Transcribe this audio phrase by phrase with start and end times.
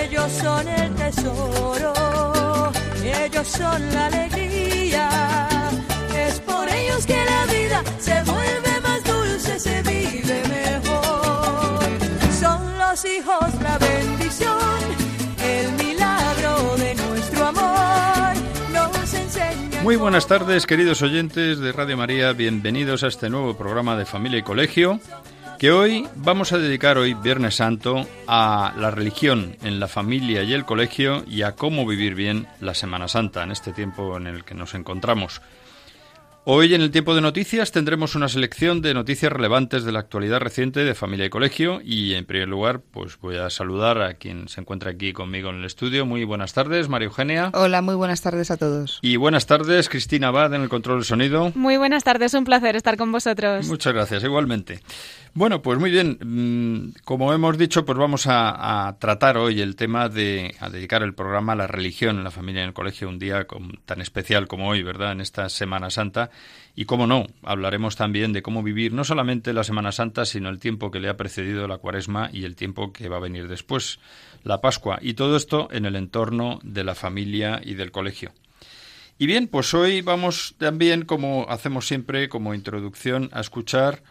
[0.00, 1.92] Ellos son el tesoro,
[3.02, 5.48] ellos son la alegría.
[6.16, 11.80] Es por ellos que la vida se vuelve más dulce, se vive mejor.
[12.40, 14.58] Son los hijos la bendición,
[15.44, 18.34] el milagro de nuestro amor.
[18.72, 19.82] Nos enseña.
[19.82, 22.32] Muy buenas tardes, queridos oyentes de Radio María.
[22.32, 25.00] Bienvenidos a este nuevo programa de Familia y Colegio
[25.62, 30.54] que hoy vamos a dedicar hoy, Viernes Santo, a la religión en la familia y
[30.54, 34.42] el colegio y a cómo vivir bien la Semana Santa en este tiempo en el
[34.42, 35.40] que nos encontramos.
[36.44, 40.40] Hoy en el tiempo de noticias tendremos una selección de noticias relevantes de la actualidad
[40.40, 44.48] reciente de familia y colegio y en primer lugar pues voy a saludar a quien
[44.48, 46.04] se encuentra aquí conmigo en el estudio.
[46.04, 47.52] Muy buenas tardes, María Eugenia.
[47.54, 48.98] Hola, muy buenas tardes a todos.
[49.02, 51.52] Y buenas tardes, Cristina Abad en el control del sonido.
[51.54, 53.68] Muy buenas tardes, un placer estar con vosotros.
[53.68, 54.80] Muchas gracias, igualmente.
[55.34, 56.18] Bueno, pues muy bien.
[56.20, 61.02] Mm, como hemos dicho, pues vamos a, a, tratar hoy el tema de a dedicar
[61.02, 63.80] el programa a la religión en la familia y en el colegio, un día con,
[63.86, 65.12] tan especial como hoy, ¿verdad?
[65.12, 66.31] En esta Semana Santa.
[66.74, 70.58] Y cómo no, hablaremos también de cómo vivir no solamente la Semana Santa, sino el
[70.58, 73.98] tiempo que le ha precedido la Cuaresma y el tiempo que va a venir después,
[74.42, 74.98] la Pascua.
[75.02, 78.32] Y todo esto en el entorno de la familia y del colegio.
[79.18, 84.02] Y bien, pues hoy vamos también, como hacemos siempre, como introducción, a escuchar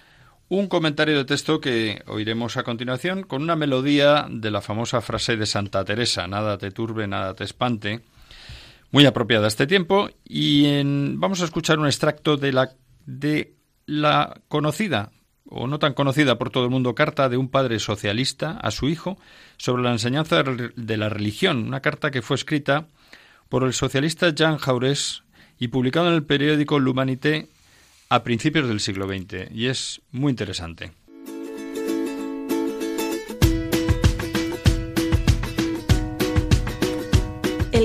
[0.47, 5.37] un comentario de texto que oiremos a continuación con una melodía de la famosa frase
[5.37, 8.01] de Santa Teresa, nada te turbe, nada te espante,
[8.91, 12.71] muy apropiada a este tiempo, y en, vamos a escuchar un extracto de la,
[13.05, 15.11] de la conocida
[15.53, 18.87] o no tan conocida por todo el mundo carta de un padre socialista a su
[18.87, 19.17] hijo
[19.57, 22.87] sobre la enseñanza de la religión, una carta que fue escrita
[23.49, 25.23] por el socialista Jean Jaurès
[25.59, 27.49] y publicada en el periódico L'Humanité
[28.09, 30.93] a principios del siglo XX y es muy interesante.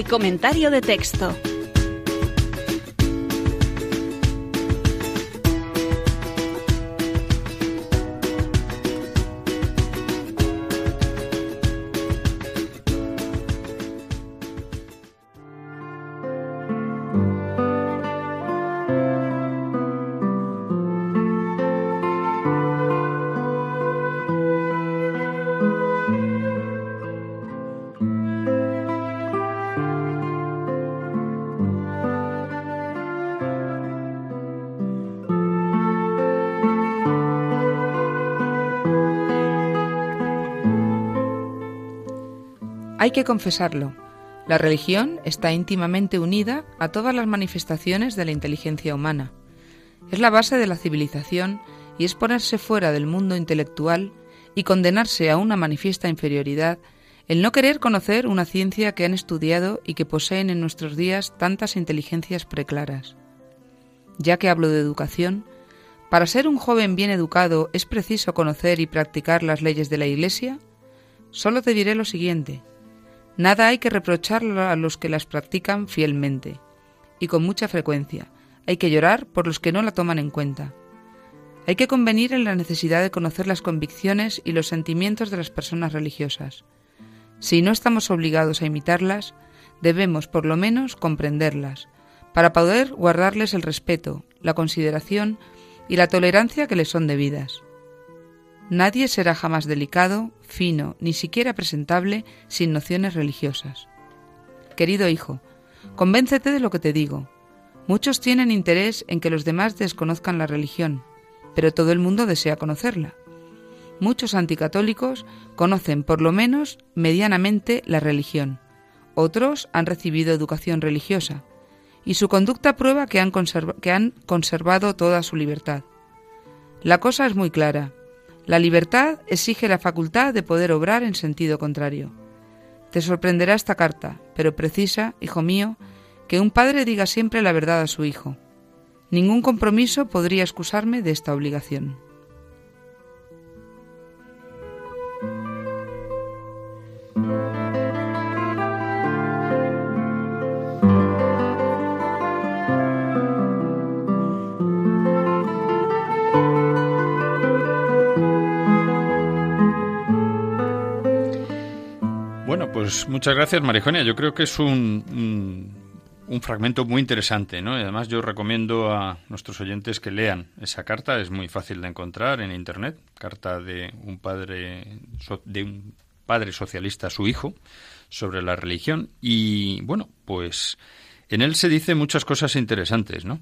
[0.07, 1.56] Comentario de texto.
[43.17, 43.95] Que confesarlo.
[44.47, 49.33] La religión está íntimamente unida a todas las manifestaciones de la inteligencia humana.
[50.11, 51.63] Es la base de la civilización
[51.97, 54.13] y es ponerse fuera del mundo intelectual
[54.55, 56.79] y condenarse a una manifiesta inferioridad
[57.27, 61.33] el no querer conocer una ciencia que han estudiado y que poseen en nuestros días
[61.39, 63.17] tantas inteligencias preclaras.
[64.19, 65.47] Ya que hablo de educación,
[66.11, 70.07] para ser un joven bien educado es preciso conocer y practicar las leyes de la
[70.07, 70.59] Iglesia.
[71.31, 72.63] Solo te diré lo siguiente.
[73.37, 76.59] Nada hay que reprochar a los que las practican fielmente
[77.19, 78.31] y con mucha frecuencia.
[78.67, 80.75] Hay que llorar por los que no la toman en cuenta.
[81.67, 85.51] Hay que convenir en la necesidad de conocer las convicciones y los sentimientos de las
[85.51, 86.65] personas religiosas.
[87.39, 89.35] Si no estamos obligados a imitarlas,
[89.83, 91.89] debemos por lo menos comprenderlas,
[92.33, 95.39] para poder guardarles el respeto, la consideración
[95.89, 97.63] y la tolerancia que les son debidas.
[98.71, 103.89] Nadie será jamás delicado, fino, ni siquiera presentable sin nociones religiosas.
[104.77, 105.41] Querido hijo,
[105.95, 107.29] convéncete de lo que te digo.
[107.87, 111.03] Muchos tienen interés en que los demás desconozcan la religión,
[111.55, 113.15] pero todo el mundo desea conocerla.
[114.01, 118.61] Muchos anticatólicos conocen por lo menos medianamente la religión.
[119.15, 121.45] Otros han recibido educación religiosa,
[122.05, 123.33] y su conducta prueba que han,
[123.81, 125.83] que han conservado toda su libertad.
[126.83, 127.93] La cosa es muy clara.
[128.47, 132.13] La libertad exige la facultad de poder obrar en sentido contrario.
[132.93, 135.77] Te sorprenderá esta carta, pero precisa, hijo mío,
[136.29, 138.37] que un padre diga siempre la verdad a su hijo.
[139.11, 142.06] Ningún compromiso podría excusarme de esta obligación.
[162.87, 164.05] Pues muchas gracias, Marijonia.
[164.05, 165.75] Yo creo que es un,
[166.29, 167.77] un, fragmento muy interesante, ¿no?
[167.77, 171.19] Y además yo recomiendo a nuestros oyentes que lean esa carta.
[171.19, 172.97] Es muy fácil de encontrar en Internet.
[173.19, 175.01] Carta de un padre,
[175.45, 175.97] de un
[176.27, 177.55] padre socialista a su hijo
[178.09, 179.11] sobre la religión.
[179.21, 180.79] Y, bueno, pues
[181.29, 183.41] en él se dice muchas cosas interesantes, ¿no?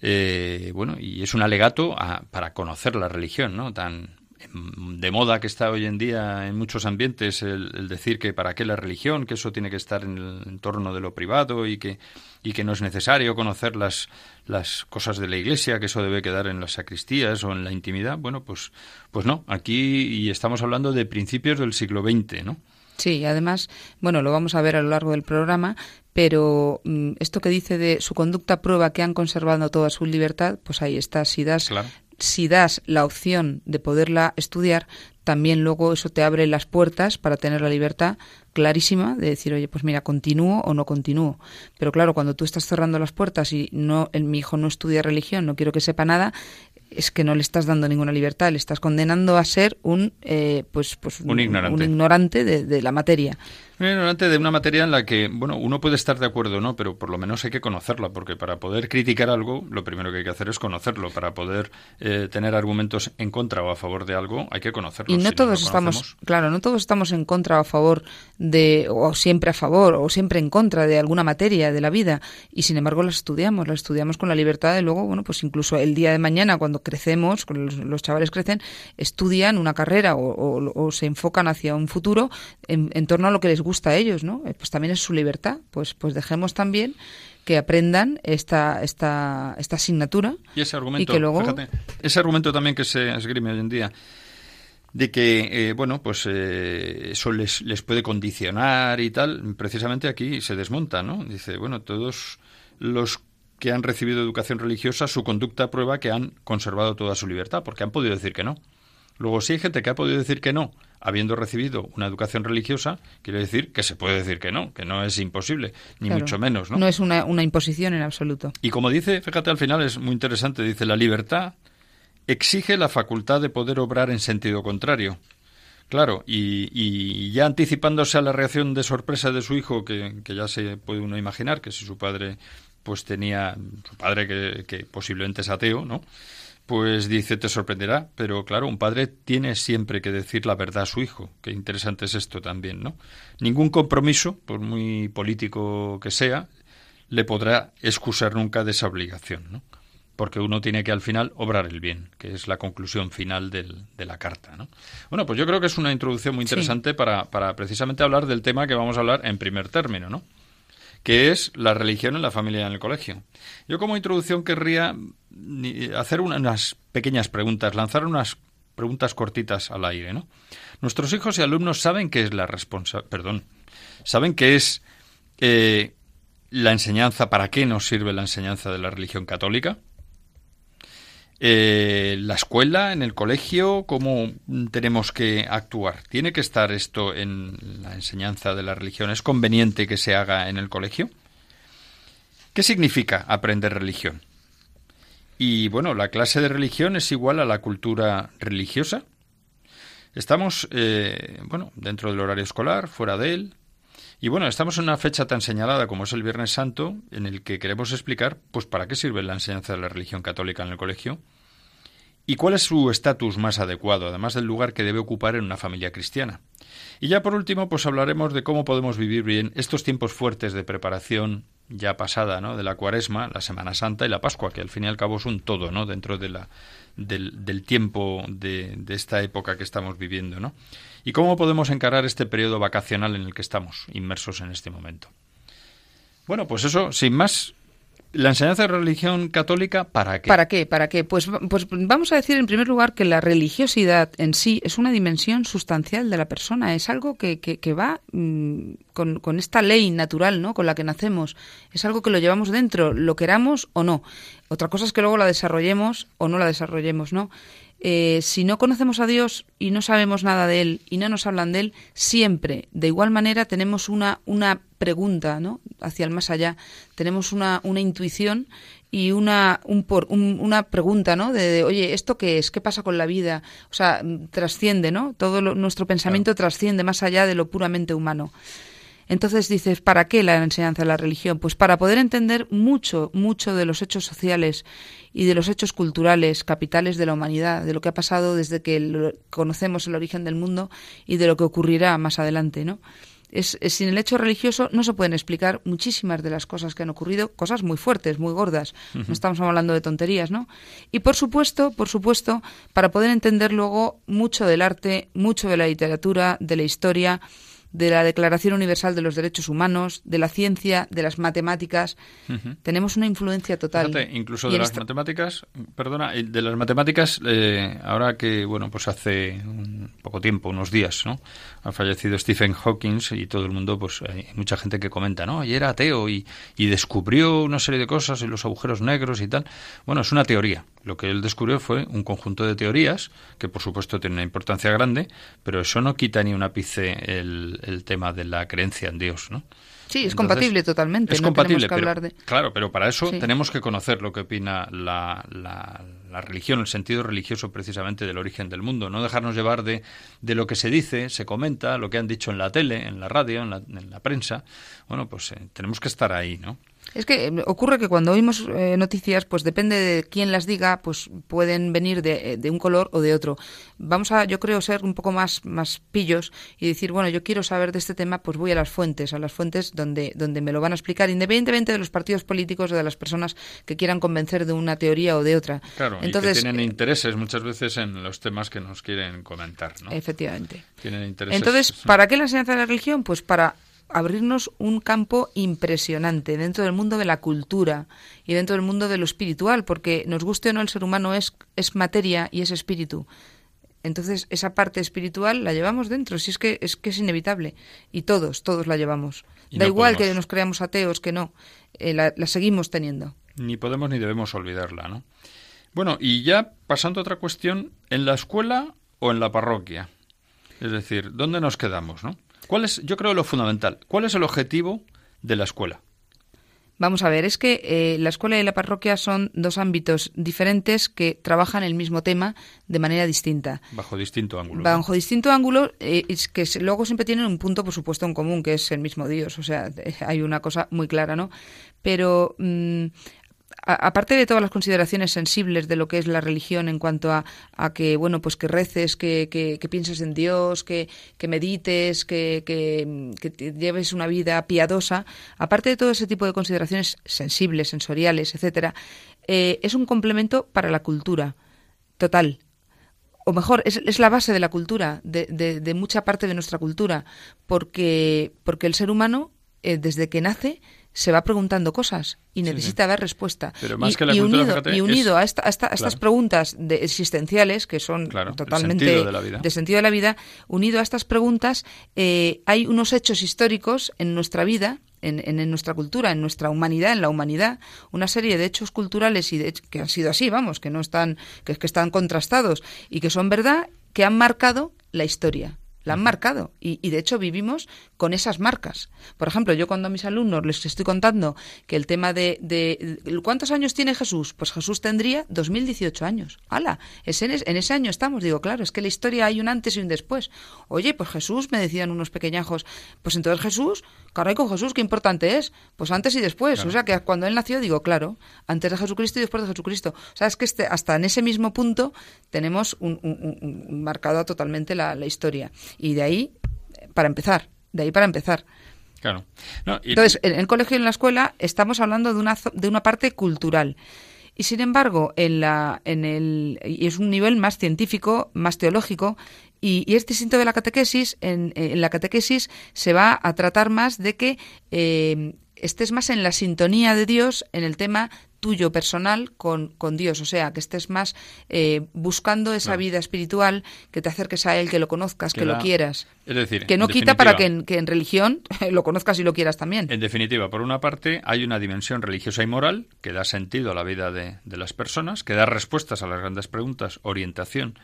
[0.00, 1.94] Eh, bueno, y es un alegato
[2.30, 3.74] para conocer la religión, ¿no?
[3.74, 4.16] Tan
[4.52, 8.64] de moda que está hoy en día en muchos ambientes el, decir que para qué
[8.64, 11.98] la religión, que eso tiene que estar en el entorno de lo privado y que,
[12.42, 14.08] y que no es necesario conocer las,
[14.46, 17.72] las cosas de la iglesia, que eso debe quedar en las sacristías o en la
[17.72, 18.18] intimidad.
[18.18, 18.72] Bueno, pues,
[19.10, 22.56] pues no, aquí y estamos hablando de principios del siglo XX, ¿no?
[22.96, 23.68] Sí, además,
[24.00, 25.76] bueno, lo vamos a ver a lo largo del programa,
[26.12, 30.58] pero mm, esto que dice de su conducta prueba que han conservado toda su libertad,
[30.62, 31.24] pues ahí está.
[31.24, 31.70] Si das
[32.18, 34.86] si das la opción de poderla estudiar,
[35.24, 38.16] también luego eso te abre las puertas para tener la libertad
[38.52, 41.38] clarísima de decir, oye, pues mira, continúo o no continúo.
[41.78, 45.02] Pero claro, cuando tú estás cerrando las puertas y no, el, mi hijo no estudia
[45.02, 46.32] religión, no quiero que sepa nada,
[46.90, 50.64] es que no le estás dando ninguna libertad, le estás condenando a ser un, eh,
[50.70, 53.36] pues, pues un ignorante, un ignorante de, de la materia.
[53.78, 56.76] Bueno, antes de una materia en la que, bueno, uno puede estar de acuerdo, ¿no?
[56.76, 60.18] Pero por lo menos hay que conocerla, porque para poder criticar algo, lo primero que
[60.18, 61.10] hay que hacer es conocerlo.
[61.10, 61.70] Para poder
[62.00, 65.14] eh, tener argumentos en contra o a favor de algo, hay que conocerlo.
[65.14, 68.02] Y no todos estamos, claro, no todos estamos en contra o a favor
[68.38, 72.22] de, o siempre a favor, o siempre en contra de alguna materia de la vida.
[72.50, 75.76] Y sin embargo, la estudiamos, la estudiamos con la libertad de luego, bueno, pues incluso
[75.76, 78.62] el día de mañana, cuando crecemos, cuando los, chavales crecen,
[78.96, 82.30] estudian una carrera o, se enfocan hacia un futuro
[82.68, 84.42] en, en torno a lo que les gusta a ellos, ¿no?
[84.46, 85.58] Eh, pues también es su libertad.
[85.70, 86.94] Pues, pues dejemos también
[87.44, 90.34] que aprendan esta, esta, esta asignatura.
[90.54, 91.14] Y ese argumento,
[92.02, 93.92] ese argumento también que se esgrime hoy en día,
[94.92, 100.40] de que, eh, bueno, pues eh, eso les, les puede condicionar y tal, precisamente aquí
[100.40, 101.24] se desmonta, ¿no?
[101.24, 102.38] Dice, bueno, todos
[102.78, 103.20] los
[103.58, 107.84] que han recibido educación religiosa, su conducta prueba que han conservado toda su libertad, porque
[107.84, 108.56] han podido decir que no.
[109.18, 110.72] Luego, si hay gente que ha podido decir que no,
[111.06, 115.04] habiendo recibido una educación religiosa, quiere decir que se puede decir que no, que no
[115.04, 116.68] es imposible, ni mucho menos.
[116.68, 116.78] ¿no?
[116.78, 118.52] no es una, una imposición en absoluto.
[118.60, 121.54] Y como dice, fíjate al final, es muy interesante, dice, la libertad
[122.26, 125.16] exige la facultad de poder obrar en sentido contrario.
[125.88, 130.34] Claro, y, y, ya anticipándose a la reacción de sorpresa de su hijo, que, que,
[130.34, 132.38] ya se puede uno imaginar, que si su padre
[132.82, 133.56] pues tenía,
[133.88, 136.02] su padre que, que posiblemente es ateo, ¿no?
[136.66, 140.86] Pues dice, te sorprenderá, pero claro, un padre tiene siempre que decir la verdad a
[140.86, 141.30] su hijo.
[141.40, 142.96] Qué interesante es esto también, ¿no?
[143.38, 146.48] Ningún compromiso, por muy político que sea,
[147.08, 149.62] le podrá excusar nunca de esa obligación, ¿no?
[150.16, 153.84] Porque uno tiene que al final obrar el bien, que es la conclusión final del,
[153.96, 154.66] de la carta, ¿no?
[155.08, 158.42] Bueno, pues yo creo que es una introducción muy interesante para, para precisamente hablar del
[158.42, 160.24] tema que vamos a hablar en primer término, ¿no?
[161.06, 163.22] Que es la religión en la familia y en el colegio.
[163.68, 164.96] Yo como introducción querría
[165.96, 168.38] hacer unas pequeñas preguntas, lanzar unas
[168.74, 170.26] preguntas cortitas al aire, ¿no?
[170.80, 173.44] Nuestros hijos y alumnos saben qué es la responsabilidad, perdón,
[174.02, 174.82] saben qué es
[175.38, 175.94] eh,
[176.50, 179.78] la enseñanza, para qué nos sirve la enseñanza de la religión católica.
[181.38, 184.32] Eh, la escuela, en el colegio, ¿cómo
[184.70, 186.02] tenemos que actuar?
[186.08, 189.10] ¿Tiene que estar esto en la enseñanza de la religión?
[189.10, 191.10] ¿Es conveniente que se haga en el colegio?
[192.54, 194.22] ¿Qué significa aprender religión?
[195.36, 199.02] Y bueno, ¿la clase de religión es igual a la cultura religiosa?
[200.14, 203.54] Estamos, eh, bueno, dentro del horario escolar, fuera de él.
[204.18, 207.42] Y bueno, estamos en una fecha tan señalada como es el Viernes Santo, en el
[207.42, 210.78] que queremos explicar, pues, para qué sirve la enseñanza de la religión católica en el
[210.78, 211.18] colegio
[212.26, 215.56] y cuál es su estatus más adecuado, además del lugar que debe ocupar en una
[215.56, 216.40] familia cristiana.
[216.98, 220.64] Y ya por último, pues hablaremos de cómo podemos vivir bien estos tiempos fuertes de
[220.64, 222.56] preparación ya pasada, ¿no?
[222.56, 225.16] De la Cuaresma, la Semana Santa y la Pascua, que al fin y al cabo
[225.16, 225.86] es un todo, ¿no?
[225.86, 226.48] Dentro de la,
[226.96, 230.54] del, del tiempo de, de, esta época que estamos viviendo, ¿no?
[231.04, 235.08] Y cómo podemos encarar este periodo vacacional en el que estamos inmersos en este momento.
[236.26, 237.54] Bueno, pues eso, sin más,
[238.16, 240.28] la enseñanza de religión católica, ¿para qué?
[240.28, 240.66] ¿Para qué?
[240.66, 241.04] ¿Para qué?
[241.04, 244.90] Pues, pues vamos a decir en primer lugar que la religiosidad en sí es una
[244.90, 249.90] dimensión sustancial de la persona, es algo que, que, va mm, con, con, esta ley
[249.90, 250.54] natural ¿no?
[250.54, 251.36] con la que nacemos,
[251.72, 254.02] es algo que lo llevamos dentro, lo queramos o no.
[254.48, 257.30] Otra cosa es que luego la desarrollemos o no la desarrollemos, ¿no?
[257.80, 261.26] Eh, si no conocemos a Dios y no sabemos nada de Él y no nos
[261.26, 265.60] hablan de Él, siempre, de igual manera, tenemos una, una pregunta ¿no?
[265.80, 266.56] hacia el más allá,
[266.94, 268.48] tenemos una, una intuición
[268.90, 271.32] y una, un por, una pregunta, ¿no?
[271.32, 272.50] De, oye, ¿esto qué es?
[272.50, 273.42] ¿Qué pasa con la vida?
[273.70, 275.14] O sea, trasciende, ¿no?
[275.16, 278.32] Todo nuestro pensamiento trasciende más allá de lo puramente humano.
[279.08, 281.38] Entonces dices, ¿para qué la enseñanza de la religión?
[281.38, 284.64] Pues para poder entender mucho, mucho de los hechos sociales
[285.12, 288.62] y de los hechos culturales capitales de la humanidad, de lo que ha pasado desde
[288.62, 290.70] que conocemos el origen del mundo
[291.06, 292.78] y de lo que ocurrirá más adelante, ¿no?
[293.28, 296.90] Es, sin el hecho religioso no se pueden explicar muchísimas de las cosas que han
[296.90, 298.72] ocurrido, cosas muy fuertes, muy gordas.
[298.94, 300.48] No estamos hablando de tonterías, ¿no?
[300.92, 302.40] Y por supuesto, por supuesto,
[302.72, 307.20] para poder entender luego mucho del arte, mucho de la literatura, de la historia,
[307.76, 311.98] de la Declaración Universal de los Derechos Humanos, de la ciencia, de las matemáticas.
[312.62, 313.92] Tenemos una influencia total.
[314.12, 319.92] incluso de las matemáticas, perdona, de las matemáticas, eh, ahora que, bueno, pues hace un
[320.00, 321.20] poco tiempo, unos días, ¿no?
[321.64, 325.44] Ha fallecido Stephen Hawking y todo el mundo, pues hay mucha gente que comenta, ¿no?
[325.44, 329.28] Y era ateo y, y descubrió una serie de cosas en los agujeros negros y
[329.28, 329.44] tal.
[329.84, 330.64] Bueno, es una teoría.
[330.86, 334.70] Lo que él descubrió fue un conjunto de teorías que, por supuesto, tienen una importancia
[334.70, 335.08] grande,
[335.42, 339.30] pero eso no quita ni un ápice el, el tema de la creencia en Dios,
[339.30, 339.42] ¿no?
[339.88, 341.14] Sí, es compatible totalmente.
[341.14, 341.68] Es compatible,
[342.24, 347.02] claro, pero para eso tenemos que conocer lo que opina la, la, religión, el sentido
[347.02, 348.90] religioso precisamente del origen del mundo.
[348.90, 349.82] No dejarnos llevar de,
[350.22, 352.98] de, lo que se dice, se comenta, lo que han dicho en la tele, en
[352.98, 354.44] la radio, en la, en la prensa.
[354.88, 356.58] Bueno, pues eh, tenemos que estar ahí, ¿no?
[356.96, 360.80] Es que eh, ocurre que cuando oímos eh, noticias, pues depende de quién las diga,
[360.82, 363.36] pues pueden venir de, de, un color o de otro.
[363.78, 367.42] Vamos a, yo creo, ser un poco más, más pillos y decir, bueno, yo quiero
[367.42, 370.52] saber de este tema, pues voy a las fuentes, a las fuentes donde, donde me
[370.52, 373.36] lo van a explicar, independientemente de los partidos políticos o de las personas
[373.66, 375.60] que quieran convencer de una teoría o de otra.
[375.76, 379.74] Claro, Entonces, y que tienen intereses muchas veces en los temas que nos quieren comentar,
[379.82, 379.90] ¿no?
[379.90, 380.64] Efectivamente.
[380.80, 381.36] Tienen intereses.
[381.38, 383.02] Entonces, ¿para qué la enseñanza de la religión?
[383.02, 383.54] Pues para
[383.88, 387.86] abrirnos un campo impresionante dentro del mundo de la cultura
[388.24, 391.14] y dentro del mundo de lo espiritual, porque nos guste o no el ser humano
[391.14, 393.06] es, es materia y es espíritu.
[393.82, 397.54] Entonces, esa parte espiritual la llevamos dentro, si es que es que es inevitable.
[397.92, 399.24] Y todos, todos la llevamos.
[399.52, 401.32] da igual que nos creamos ateos, que no,
[401.74, 403.14] eh, la, la, seguimos teniendo.
[403.36, 405.04] Ni podemos ni debemos olvidarla, ¿no?
[405.72, 409.88] Bueno, y ya pasando a otra cuestión, ¿en la escuela o en la parroquia?
[410.60, 412.16] Es decir, ¿dónde nos quedamos, no?
[412.46, 413.80] ¿Cuál es, yo creo, lo fundamental?
[413.88, 414.82] ¿Cuál es el objetivo
[415.22, 415.80] de la escuela?
[416.78, 420.90] Vamos a ver, es que eh, la escuela y la parroquia son dos ámbitos diferentes
[420.90, 422.34] que trabajan el mismo tema
[422.68, 423.62] de manera distinta.
[423.72, 424.62] Bajo distinto ángulo.
[424.62, 428.42] Bajo distinto ángulo, eh, es que luego siempre tienen un punto, por supuesto, en común,
[428.42, 429.38] que es el mismo Dios.
[429.38, 429.70] O sea,
[430.06, 431.30] hay una cosa muy clara, ¿no?
[431.80, 432.86] Pero mm,
[433.66, 437.24] aparte de todas las consideraciones sensibles de lo que es la religión en cuanto a,
[437.74, 440.88] que, bueno, pues que reces, que, que, pienses en Dios, que,
[441.26, 445.04] medites, que, que, lleves una vida piadosa,
[445.36, 448.74] aparte de todo ese tipo de consideraciones sensibles, sensoriales, etcétera,
[449.26, 451.34] eh, es un complemento para la cultura
[451.98, 452.38] total.
[453.24, 456.60] O mejor, es, es, la base de la cultura, de, de, mucha parte de nuestra
[456.60, 457.04] cultura,
[457.46, 459.32] porque, porque el ser humano,
[459.64, 460.60] eh, desde que nace,
[460.96, 463.52] se va preguntando cosas y necesita dar respuesta.
[463.60, 469.82] y, unido, y unido a, estas preguntas de existenciales, que son totalmente de, sentido de
[469.82, 470.16] la vida,
[470.48, 475.74] unido a estas preguntas, eh, hay unos hechos históricos en nuestra vida en, en, nuestra
[475.74, 477.60] cultura, en nuestra humanidad, en la humanidad,
[477.92, 481.18] una serie de hechos culturales y de, que han sido así, vamos, que no están,
[481.44, 486.02] que, que están contrastados y que son verdad, que han marcado la historia la han
[486.02, 488.90] marcado y, y, de hecho vivimos con esas marcas.
[489.16, 492.98] Por ejemplo, yo cuando a mis alumnos les estoy contando que el tema de, de
[493.22, 494.34] ¿cuántos años tiene Jesús?
[494.34, 496.38] Pues Jesús tendría 2018 años.
[496.48, 496.80] ¡Hala!
[497.04, 498.24] Es en, en, ese año estamos.
[498.24, 500.30] Digo, claro, es que la historia hay un antes y un después.
[500.66, 502.66] Oye, pues Jesús, me decían unos pequeñajos,
[503.02, 505.52] pues entonces Jesús, caray con Jesús, qué importante es.
[505.76, 506.64] Pues antes y después.
[506.64, 509.90] O sea, que cuando él nació, digo, claro, antes de Jesucristo y después de Jesucristo.
[509.90, 511.92] O sea, es que este, hasta en ese mismo punto
[512.30, 515.52] tenemos un, un, marcado totalmente la, la historia.
[515.78, 516.32] Y de ahí,
[516.94, 518.44] para empezar, de ahí para empezar.
[519.00, 519.24] Claro.
[519.84, 523.12] Entonces, en el colegio y en la escuela estamos hablando de una, de una parte
[523.12, 523.76] cultural.
[524.34, 529.16] Y sin embargo, en la, en el, y es un nivel más científico, más teológico,
[529.60, 531.16] y, y es distinto de la catequesis.
[531.20, 534.38] En, en, la catequesis se va a tratar más de que
[534.70, 539.96] eh, estés más en la sintonía de Dios en el tema tuyo personal con, con
[539.96, 541.14] Dios, o sea, que estés más
[541.48, 545.58] eh, buscando esa vida espiritual, que te acerques a Él, que lo conozcas, que, lo
[545.58, 546.06] quieras.
[546.26, 549.32] Es decir, que no quita para que en, que en religión lo conozcas y lo
[549.32, 549.90] quieras también.
[549.90, 553.74] En definitiva, por una parte, hay una dimensión religiosa y moral que da sentido a
[553.74, 557.78] la vida de, de las personas, que da respuestas a las grandes preguntas, orientación,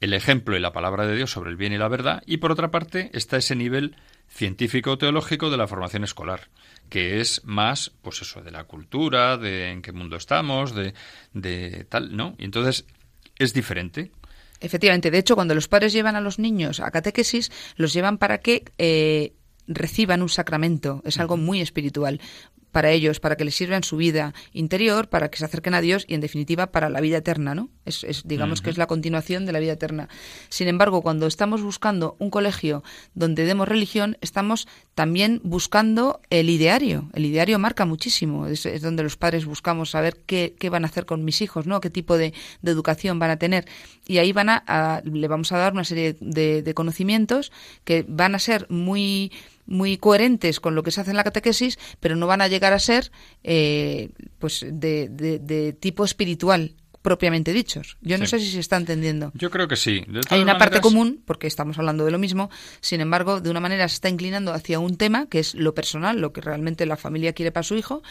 [0.00, 2.52] el ejemplo y la palabra de Dios sobre el bien y la verdad, y por
[2.52, 3.96] otra parte está ese nivel
[4.28, 6.48] científico-teológico de la formación escolar,
[6.94, 10.94] que es más, pues eso, de la cultura, de en qué mundo estamos, de,
[11.32, 12.36] de tal, ¿no?
[12.38, 12.84] Y entonces
[13.36, 14.12] es diferente.
[14.60, 18.38] Efectivamente, de hecho, cuando los padres llevan a los niños a catequesis, los llevan para
[18.38, 19.32] que eh,
[19.66, 22.20] reciban un sacramento, es algo muy espiritual
[22.74, 25.80] para ellos, para que les sirva en su vida interior, para que se acerquen a
[25.80, 27.70] Dios y, en definitiva, para la vida eterna, ¿no?
[27.84, 30.08] Es, digamos que es la continuación de la vida eterna.
[30.48, 32.82] Sin embargo, cuando estamos buscando un colegio
[33.14, 34.66] donde demos religión, estamos
[34.96, 37.10] también buscando el ideario.
[37.12, 38.48] El ideario marca muchísimo.
[38.48, 41.80] Es, donde los padres buscamos saber qué, qué, van a hacer con mis hijos, ¿no?
[41.80, 43.66] Qué tipo de, educación van a tener.
[44.08, 47.52] Y ahí van a, le vamos a dar una serie de conocimientos
[47.84, 49.30] que van a ser muy
[49.66, 52.72] muy coherentes con lo que se hace en la catequesis, pero no van a llegar
[52.72, 53.10] a ser
[53.42, 57.98] eh, pues de, de, tipo espiritual propiamente dichos.
[58.00, 59.30] Yo no sé si se está entendiendo.
[59.34, 60.06] Yo creo que sí.
[60.30, 62.48] Hay una parte común, porque estamos hablando de lo mismo,
[62.80, 66.18] sin embargo, de una manera se está inclinando hacia un tema que es lo personal,
[66.18, 68.02] lo que realmente la familia quiere para su hijo,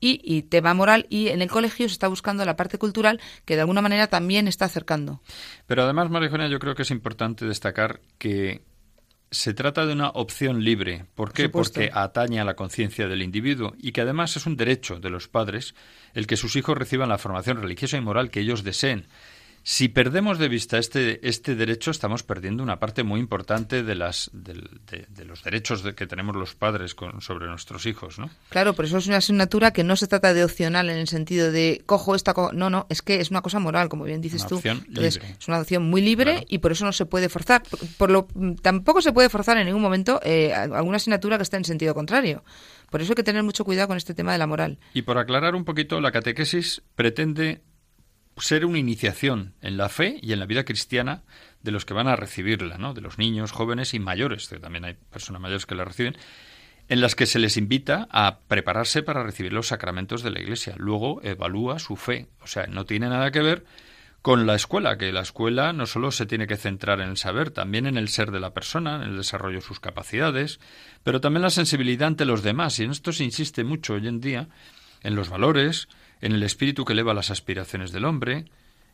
[0.00, 3.54] y, y, tema moral, y en el colegio se está buscando la parte cultural que
[3.54, 5.22] de alguna manera también está acercando.
[5.68, 8.62] Pero además, María yo creo que es importante destacar que
[9.30, 11.04] se trata de una opción libre.
[11.14, 11.48] ¿Por qué?
[11.48, 15.28] Porque atañe a la conciencia del individuo y que además es un derecho de los
[15.28, 15.74] padres
[16.14, 19.06] el que sus hijos reciban la formación religiosa y moral que ellos deseen.
[19.62, 24.30] Si perdemos de vista este, este derecho, estamos perdiendo una parte muy importante de, las,
[24.32, 28.30] de, los derechos que tenemos los padres sobre nuestros hijos, ¿no?
[28.48, 31.52] Claro, por eso es una asignatura que no se trata de opcional en el sentido
[31.52, 32.34] de cojo esta...
[32.52, 34.60] no, no, es que es una cosa moral, como bien dices tú.
[34.64, 37.62] Entonces, es una opción muy libre y por eso no se puede forzar.
[37.98, 38.28] Por, lo,
[38.62, 42.44] tampoco se puede forzar en ningún momento eh, alguna asignatura que esté en sentido contrario.
[42.90, 44.78] Por eso hay que tener mucho cuidado con este tema de la moral.
[44.94, 47.62] Y por aclarar un poquito, la catequesis pretende
[48.42, 51.22] ser una iniciación en la fe y en la vida cristiana
[51.62, 52.94] de los que van a recibirla, ¿no?
[52.94, 56.16] de los niños, jóvenes y mayores, que también hay personas mayores que la reciben,
[56.88, 60.74] en las que se les invita a prepararse para recibir los sacramentos de la Iglesia.
[60.76, 62.26] Luego evalúa su fe.
[62.42, 63.64] O sea, no tiene nada que ver
[64.22, 67.50] con la escuela, que la escuela no solo se tiene que centrar en el saber,
[67.50, 70.60] también en el ser de la persona, en el desarrollo de sus capacidades,
[71.04, 72.78] pero también la sensibilidad ante los demás.
[72.80, 74.48] Y en esto se insiste mucho hoy en día,
[75.02, 75.88] en los valores,
[76.20, 78.46] en el espíritu que eleva las aspiraciones del hombre,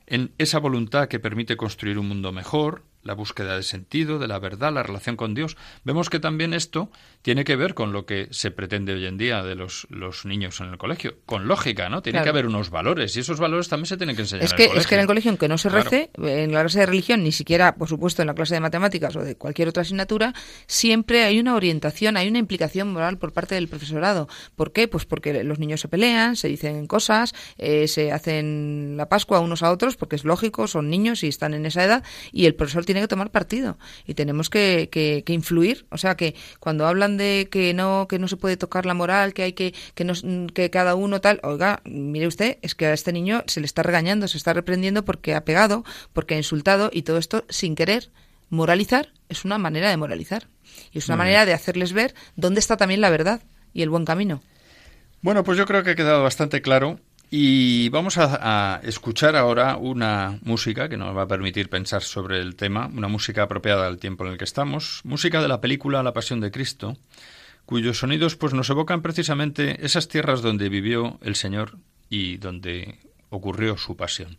[0.06, 4.38] en esa voluntad que permite construir un mundo mejor, la búsqueda de sentido, de la
[4.38, 5.56] verdad, la relación con Dios.
[5.84, 6.90] Vemos que también esto
[7.22, 10.60] tiene que ver con lo que se pretende hoy en día de los, los niños
[10.60, 11.16] en el colegio.
[11.24, 12.02] Con lógica, ¿no?
[12.02, 14.64] Tiene que haber unos valores y esos valores también se tienen que enseñar es que,
[14.64, 14.80] en el colegio.
[14.80, 17.32] Es que en el colegio, aunque no se rece, en la clase de religión, ni
[17.32, 20.34] siquiera, por supuesto, en la clase de matemáticas o de cualquier otra asignatura,
[20.66, 24.28] siempre hay una orientación, hay una implicación moral por parte del profesorado.
[24.54, 24.88] ¿Por qué?
[24.88, 29.62] Pues porque los niños se pelean, se dicen cosas, eh, se hacen la Pascua unos
[29.62, 32.84] a otros, porque es lógico, son niños y están en esa edad, y el profesor
[32.84, 35.86] tiene que tomar partido y tenemos que, que, influir.
[35.90, 39.34] O sea que cuando hablan de que no, que no se puede tocar la moral,
[39.34, 40.14] que hay que, que, no,
[40.52, 43.82] que cada uno tal, oiga, mire usted, es que a este niño se le está
[43.82, 48.10] regañando, se está reprendiendo porque ha pegado, porque ha insultado y todo esto sin querer.
[48.48, 50.46] Moralizar es una manera de moralizar
[50.92, 54.04] y es una manera de hacerles ver dónde está también la verdad y el buen
[54.04, 54.40] camino.
[55.20, 57.00] Bueno, pues yo creo que ha quedado bastante claro
[57.30, 62.56] y vamos a, escuchar ahora una música que nos va a permitir pensar sobre el
[62.56, 66.12] tema, una música apropiada al tiempo en el que estamos, música de la película La
[66.12, 66.96] Pasión de Cristo,
[67.64, 73.76] cuyos sonidos pues nos evocan precisamente esas tierras donde vivió el Señor y donde ocurrió
[73.76, 74.38] su pasión.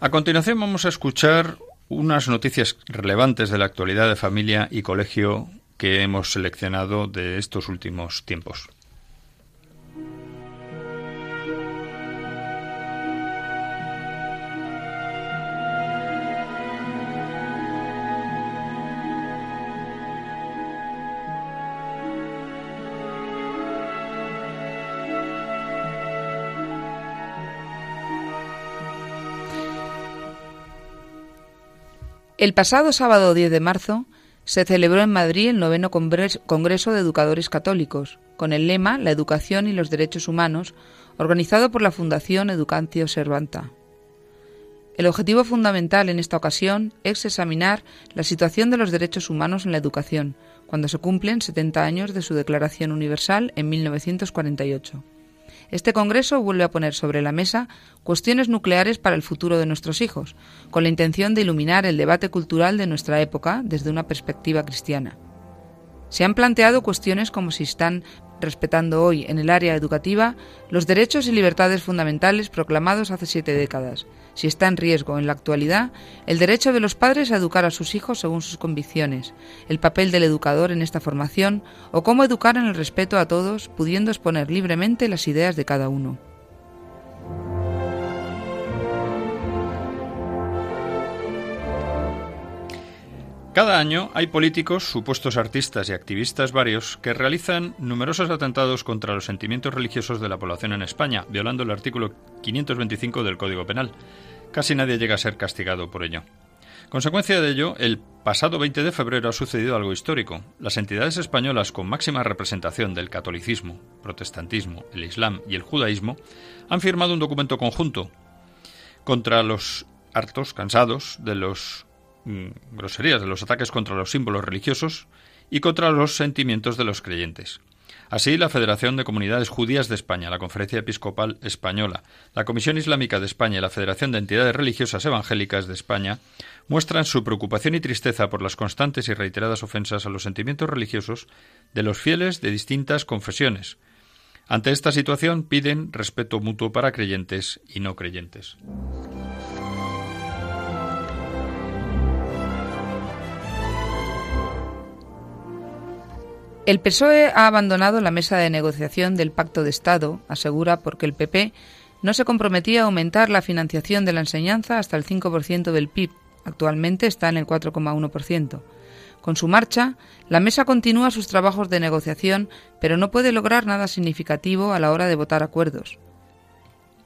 [0.00, 1.58] A continuación vamos a escuchar
[1.88, 7.68] unas noticias relevantes de la actualidad de familia y colegio que hemos seleccionado de estos
[7.68, 8.68] últimos tiempos.
[32.38, 34.06] El pasado sábado 10 de marzo
[34.44, 39.66] se celebró en Madrid el noveno Congreso de Educadores Católicos, con el lema La educación
[39.66, 40.72] y los derechos humanos,
[41.16, 43.72] organizado por la Fundación Educantio Servanta.
[44.96, 47.82] El objetivo fundamental en esta ocasión es examinar
[48.14, 50.36] la situación de los derechos humanos en la educación,
[50.68, 55.02] cuando se cumplen 70 años de su Declaración Universal en 1948.
[55.70, 57.68] Este Congreso vuelve a poner sobre la mesa
[58.02, 60.34] cuestiones nucleares para el futuro de nuestros hijos,
[60.70, 65.18] con la intención de iluminar el debate cultural de nuestra época desde una perspectiva cristiana.
[66.08, 68.02] Se han planteado cuestiones como si están
[68.40, 70.36] respetando hoy en el área educativa
[70.70, 75.32] los derechos y libertades fundamentales proclamados hace siete décadas, si está en riesgo en la
[75.32, 75.90] actualidad
[76.26, 79.34] el derecho de los padres a educar a sus hijos según sus convicciones,
[79.68, 83.68] el papel del educador en esta formación o cómo educar en el respeto a todos,
[83.68, 86.27] pudiendo exponer libremente las ideas de cada uno.
[93.54, 99.24] Cada año hay políticos, supuestos artistas y activistas varios que realizan numerosos atentados contra los
[99.24, 103.90] sentimientos religiosos de la población en España, violando el artículo 525 del Código Penal.
[104.52, 106.22] Casi nadie llega a ser castigado por ello.
[106.88, 110.42] Consecuencia de ello, el pasado 20 de febrero ha sucedido algo histórico.
[110.60, 116.16] Las entidades españolas con máxima representación del catolicismo, protestantismo, el islam y el judaísmo
[116.68, 118.10] han firmado un documento conjunto
[119.04, 119.84] contra los
[120.14, 121.87] hartos, cansados de los
[122.24, 125.06] Mm, groserías de los ataques contra los símbolos religiosos
[125.50, 127.60] y contra los sentimientos de los creyentes.
[128.10, 132.02] Así, la Federación de Comunidades Judías de España, la Conferencia Episcopal Española,
[132.34, 136.18] la Comisión Islámica de España y la Federación de Entidades Religiosas Evangélicas de España
[136.68, 141.28] muestran su preocupación y tristeza por las constantes y reiteradas ofensas a los sentimientos religiosos
[141.74, 143.76] de los fieles de distintas confesiones.
[144.46, 148.56] Ante esta situación piden respeto mutuo para creyentes y no creyentes.
[156.68, 161.14] El PSOE ha abandonado la mesa de negociación del Pacto de Estado, asegura, porque el
[161.14, 161.54] PP
[162.02, 166.10] no se comprometía a aumentar la financiación de la enseñanza hasta el 5% del PIB.
[166.44, 168.60] Actualmente está en el 4,1%.
[169.22, 169.94] Con su marcha,
[170.28, 172.50] la mesa continúa sus trabajos de negociación,
[172.82, 175.98] pero no puede lograr nada significativo a la hora de votar acuerdos.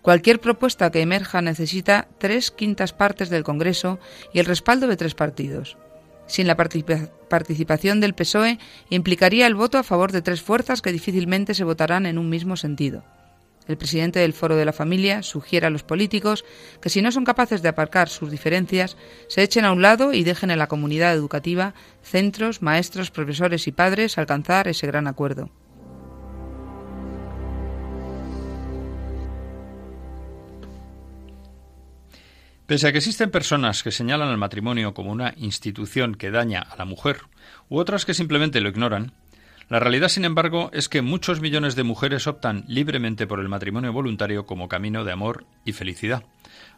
[0.03, 4.01] Cualquier propuesta que emerja necesita tres quintas partes del Congreso
[4.35, 5.77] y el respaldo de tres partidos
[6.27, 8.59] sin la participación del PSOE
[8.91, 12.57] implicaría el voto a favor de tres fuerzas que difícilmente se votarán en un mismo
[12.57, 13.05] sentido.
[13.69, 16.45] El presidente del Foro de la Familia sugiere a los políticos
[16.81, 18.97] que si no son capaces de aparcar sus diferencias,
[19.29, 23.73] se echen a un lado y dejen en la comunidad educativa, centros, maestros, profesores y
[23.73, 25.51] padres alcanzar ese gran acuerdo.
[32.73, 36.75] Pese a que existen personas que señalan al matrimonio como una institución que daña a
[36.77, 37.19] la mujer,
[37.69, 39.13] u otras que simplemente lo ignoran,
[39.69, 43.93] la realidad, sin embargo, es que muchos millones de mujeres optan libremente por el matrimonio
[43.93, 46.25] voluntario como camino de amor y felicidad,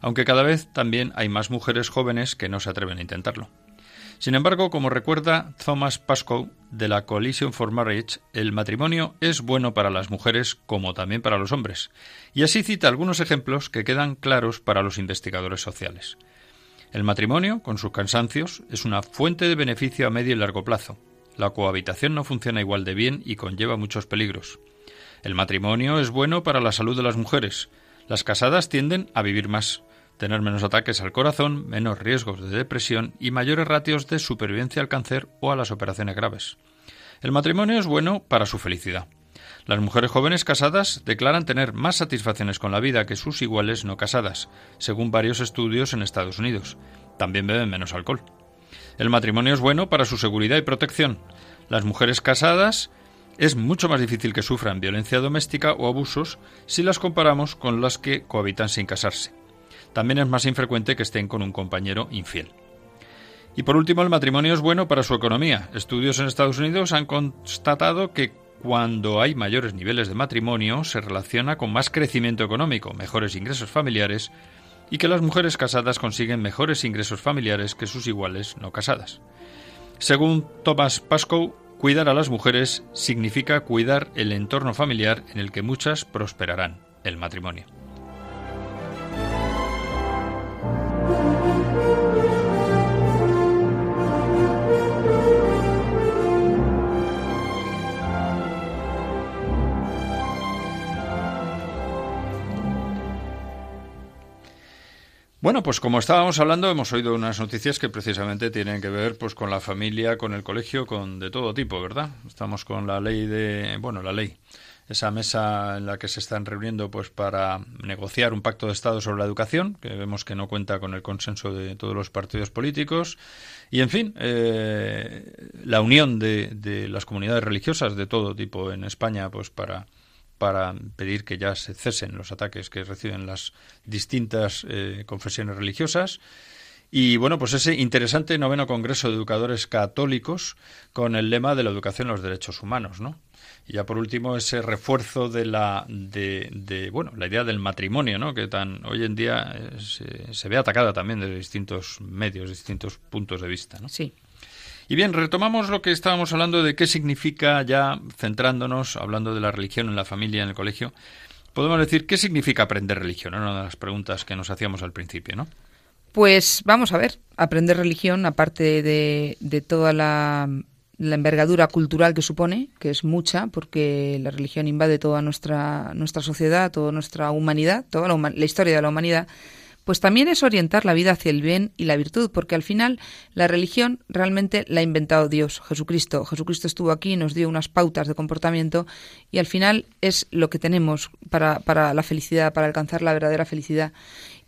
[0.01, 3.47] aunque cada vez también hay más mujeres jóvenes que no se atreven a intentarlo.
[4.19, 9.73] Sin embargo, como recuerda Thomas Pascoe de la Coalition for Marriage, el matrimonio es bueno
[9.73, 11.91] para las mujeres como también para los hombres,
[12.33, 16.17] y así cita algunos ejemplos que quedan claros para los investigadores sociales.
[16.91, 20.97] El matrimonio, con sus cansancios, es una fuente de beneficio a medio y largo plazo.
[21.35, 24.59] La cohabitación no funciona igual de bien y conlleva muchos peligros.
[25.21, 27.69] El matrimonio es bueno para la salud de las mujeres.
[28.07, 29.83] Las casadas tienden a vivir más
[30.17, 34.87] tener menos ataques al corazón, menos riesgos de depresión y mayores ratios de supervivencia al
[34.87, 36.57] cáncer o a las operaciones graves.
[37.21, 39.07] El matrimonio es bueno para su felicidad.
[39.65, 43.97] Las mujeres jóvenes casadas declaran tener más satisfacciones con la vida que sus iguales no
[43.97, 46.77] casadas, según varios estudios en Estados Unidos.
[47.17, 48.21] También beben menos alcohol.
[48.97, 51.19] El matrimonio es bueno para su seguridad y protección.
[51.67, 52.91] Las mujeres casadas
[53.37, 57.97] es mucho más difícil que sufran violencia doméstica o abusos si las comparamos con las
[57.97, 59.33] que cohabitan sin casarse.
[59.95, 62.51] También es más infrecuente que estén con un compañero infiel.
[63.55, 65.69] Y por último, el matrimonio es bueno para su economía.
[65.73, 71.57] Estudios en Estados Unidos han constatado que cuando hay mayores niveles de matrimonio se relaciona
[71.57, 74.33] con más crecimiento económico, mejores ingresos familiares
[74.89, 79.21] y que las mujeres casadas consiguen mejores ingresos familiares que sus iguales no casadas.
[79.97, 85.61] Según Thomas Pascoe, cuidar a las mujeres significa cuidar el entorno familiar en el que
[85.61, 87.65] muchas prosperarán, el matrimonio.
[105.45, 109.35] Bueno, pues como estábamos hablando, hemos oído unas noticias que precisamente tienen que ver pues
[109.35, 112.09] con la familia, con el colegio, con de todo tipo, ¿verdad?
[112.25, 114.37] Estamos con la ley de, bueno, la ley,
[114.89, 119.01] esa mesa en la que se están reuniendo pues para negociar un pacto de Estado
[119.01, 122.49] sobre la educación, que vemos que no cuenta con el consenso de todos los partidos
[122.49, 123.19] políticos,
[123.69, 125.31] y en fin, eh,
[125.63, 129.85] la unión de, de las comunidades religiosas de todo tipo en España, pues para
[130.37, 133.53] para pedir que ya se cesen los ataques que reciben las
[133.85, 136.19] distintas eh, confesiones religiosas.
[136.91, 140.55] Y bueno, pues ese interesante noveno Congreso de Educadores Católicos
[140.93, 143.19] con el lema de la educación en los derechos humanos, ¿no?
[143.67, 148.33] Y ya por último ese refuerzo de la de, bueno la idea del matrimonio, ¿no?
[148.33, 152.97] Que tan hoy en día eh, se, se, ve atacada también desde distintos medios, distintos
[152.97, 153.89] puntos de vista, ¿no?
[153.89, 154.13] Sí.
[154.87, 159.51] Y bien, retomamos lo que estábamos hablando de qué significa ya centrándonos, hablando de la
[159.51, 160.93] religión en la familia, en el colegio.
[161.53, 163.33] Podemos decir, ¿qué significa aprender religión?
[163.33, 165.47] Una de las preguntas que nos hacíamos al principio, ¿no?
[166.11, 170.47] Pues vamos a ver, aprender religión, aparte de, de toda la,
[170.97, 176.21] la, envergadura cultural que supone, que es mucha, porque la religión invade toda nuestra, nuestra
[176.21, 179.27] sociedad, toda nuestra humanidad, toda la historia de la humanidad,
[179.85, 182.99] pues también es orientar la vida hacia el bien y la virtud, porque al final
[183.33, 186.25] la religión realmente la ha inventado Dios, Jesucristo.
[186.25, 188.87] Jesucristo estuvo aquí, y nos dio unas pautas de comportamiento
[189.31, 193.45] y al final es lo que tenemos para, para la felicidad, para alcanzar la verdadera
[193.45, 193.93] felicidad.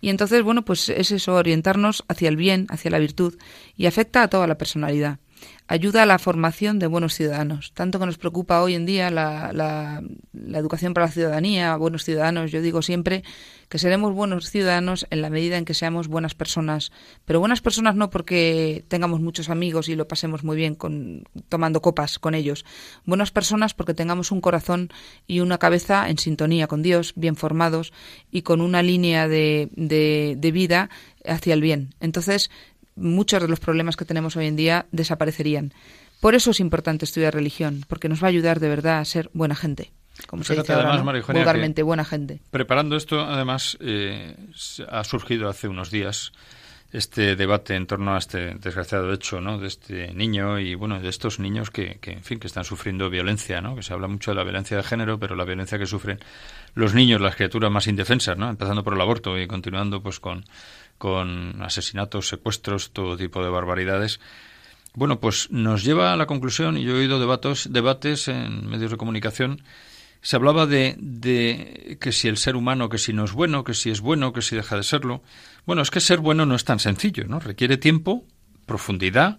[0.01, 3.35] Y entonces, bueno, pues es eso, orientarnos hacia el bien, hacia la virtud,
[3.75, 5.19] y afecta a toda la personalidad
[5.67, 7.73] ayuda a la formación de buenos ciudadanos.
[7.73, 10.01] Tanto que nos preocupa hoy en día la, la,
[10.33, 12.51] la, educación para la ciudadanía, buenos ciudadanos.
[12.51, 13.23] Yo digo siempre
[13.67, 16.91] que seremos buenos ciudadanos en la medida en que seamos buenas personas.
[17.25, 21.81] Pero buenas personas no porque tengamos muchos amigos y lo pasemos muy bien con, tomando
[21.81, 22.63] copas con ellos.
[23.05, 24.89] Buenas personas porque tengamos un corazón
[25.27, 27.91] y una cabeza en sintonía con Dios, bien formados
[28.31, 30.89] y con una línea de, de, de vida
[31.25, 31.93] hacia el bien.
[31.99, 32.49] Entonces,
[32.97, 35.73] muchos de los problemas que tenemos hoy en día desaparecerían.
[36.19, 39.29] Por eso es importante estudiar religión, porque nos va a ayudar de verdad a ser
[39.33, 39.91] buena gente.
[40.25, 41.03] Como se dice ahora, ¿no?
[41.03, 42.41] vulgarmente, buena gente.
[42.49, 44.35] Preparando esto, además, eh,
[44.89, 46.31] ha surgido hace unos días
[46.91, 49.59] este debate en torno a este desgraciado hecho, ¿no?
[49.59, 53.09] De este niño y, bueno, de estos niños que, que, en fin, que están sufriendo
[53.09, 53.75] violencia, ¿no?
[53.75, 56.19] Que se habla mucho de la violencia de género, pero la violencia que sufren
[56.75, 58.49] los niños, las criaturas más indefensas, ¿no?
[58.49, 60.45] Empezando por el aborto y continuando, pues, con
[60.97, 64.19] con asesinatos, secuestros, todo tipo de barbaridades.
[64.93, 68.97] Bueno, pues nos lleva a la conclusión, y yo he oído debates, en medios de
[68.97, 69.61] comunicación,
[70.21, 73.73] se hablaba de, de que si el ser humano, que si no es bueno, que
[73.73, 75.21] si es bueno, que si deja de serlo.
[75.65, 77.39] Bueno, es que ser bueno no es tan sencillo, ¿no?
[77.39, 78.25] Requiere tiempo,
[78.65, 79.37] profundidad,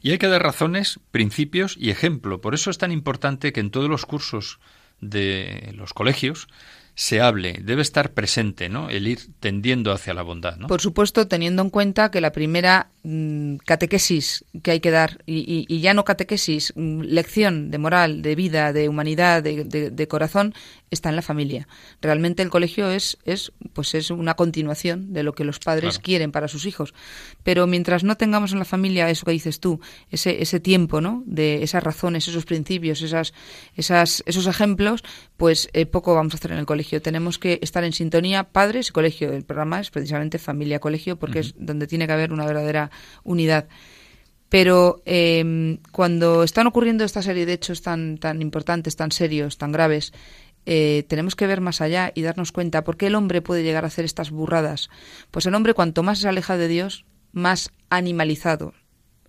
[0.00, 2.40] y hay que dar razones, principios y ejemplo.
[2.40, 4.58] Por eso es tan importante que en todos los cursos
[5.00, 6.48] de los colegios
[6.96, 8.88] se hable, debe estar presente, ¿no?
[8.88, 10.68] El ir tendiendo hacia la bondad, ¿no?
[10.68, 15.66] Por supuesto, teniendo en cuenta que la primera mm, catequesis que hay que dar, y,
[15.68, 20.08] y, ya no catequesis, mm, lección de moral, de vida, de humanidad, de, de, de,
[20.08, 20.54] corazón,
[20.88, 21.66] está en la familia.
[22.00, 26.04] Realmente el colegio es, es, pues es una continuación de lo que los padres claro.
[26.04, 26.94] quieren para sus hijos.
[27.42, 29.80] Pero mientras no tengamos en la familia eso que dices tú,
[30.10, 31.24] ese, ese tiempo, ¿no?
[31.26, 33.34] De esas razones, esos principios, esas,
[33.74, 35.02] esas, esos ejemplos,
[35.36, 36.83] pues eh, poco vamos a hacer en el colegio.
[37.00, 39.32] Tenemos que estar en sintonía padres y colegio.
[39.32, 41.46] El programa es precisamente familia-colegio porque uh -huh.
[41.46, 42.90] es donde tiene que haber una verdadera
[43.24, 43.68] unidad.
[44.48, 49.72] Pero eh, cuando están ocurriendo esta serie de hechos tan, tan importantes, tan serios, tan
[49.72, 50.12] graves,
[50.66, 53.84] eh, tenemos que ver más allá y darnos cuenta por qué el hombre puede llegar
[53.84, 54.90] a hacer estas burradas.
[55.30, 58.74] Pues el hombre cuanto más se aleja de Dios, más animalizado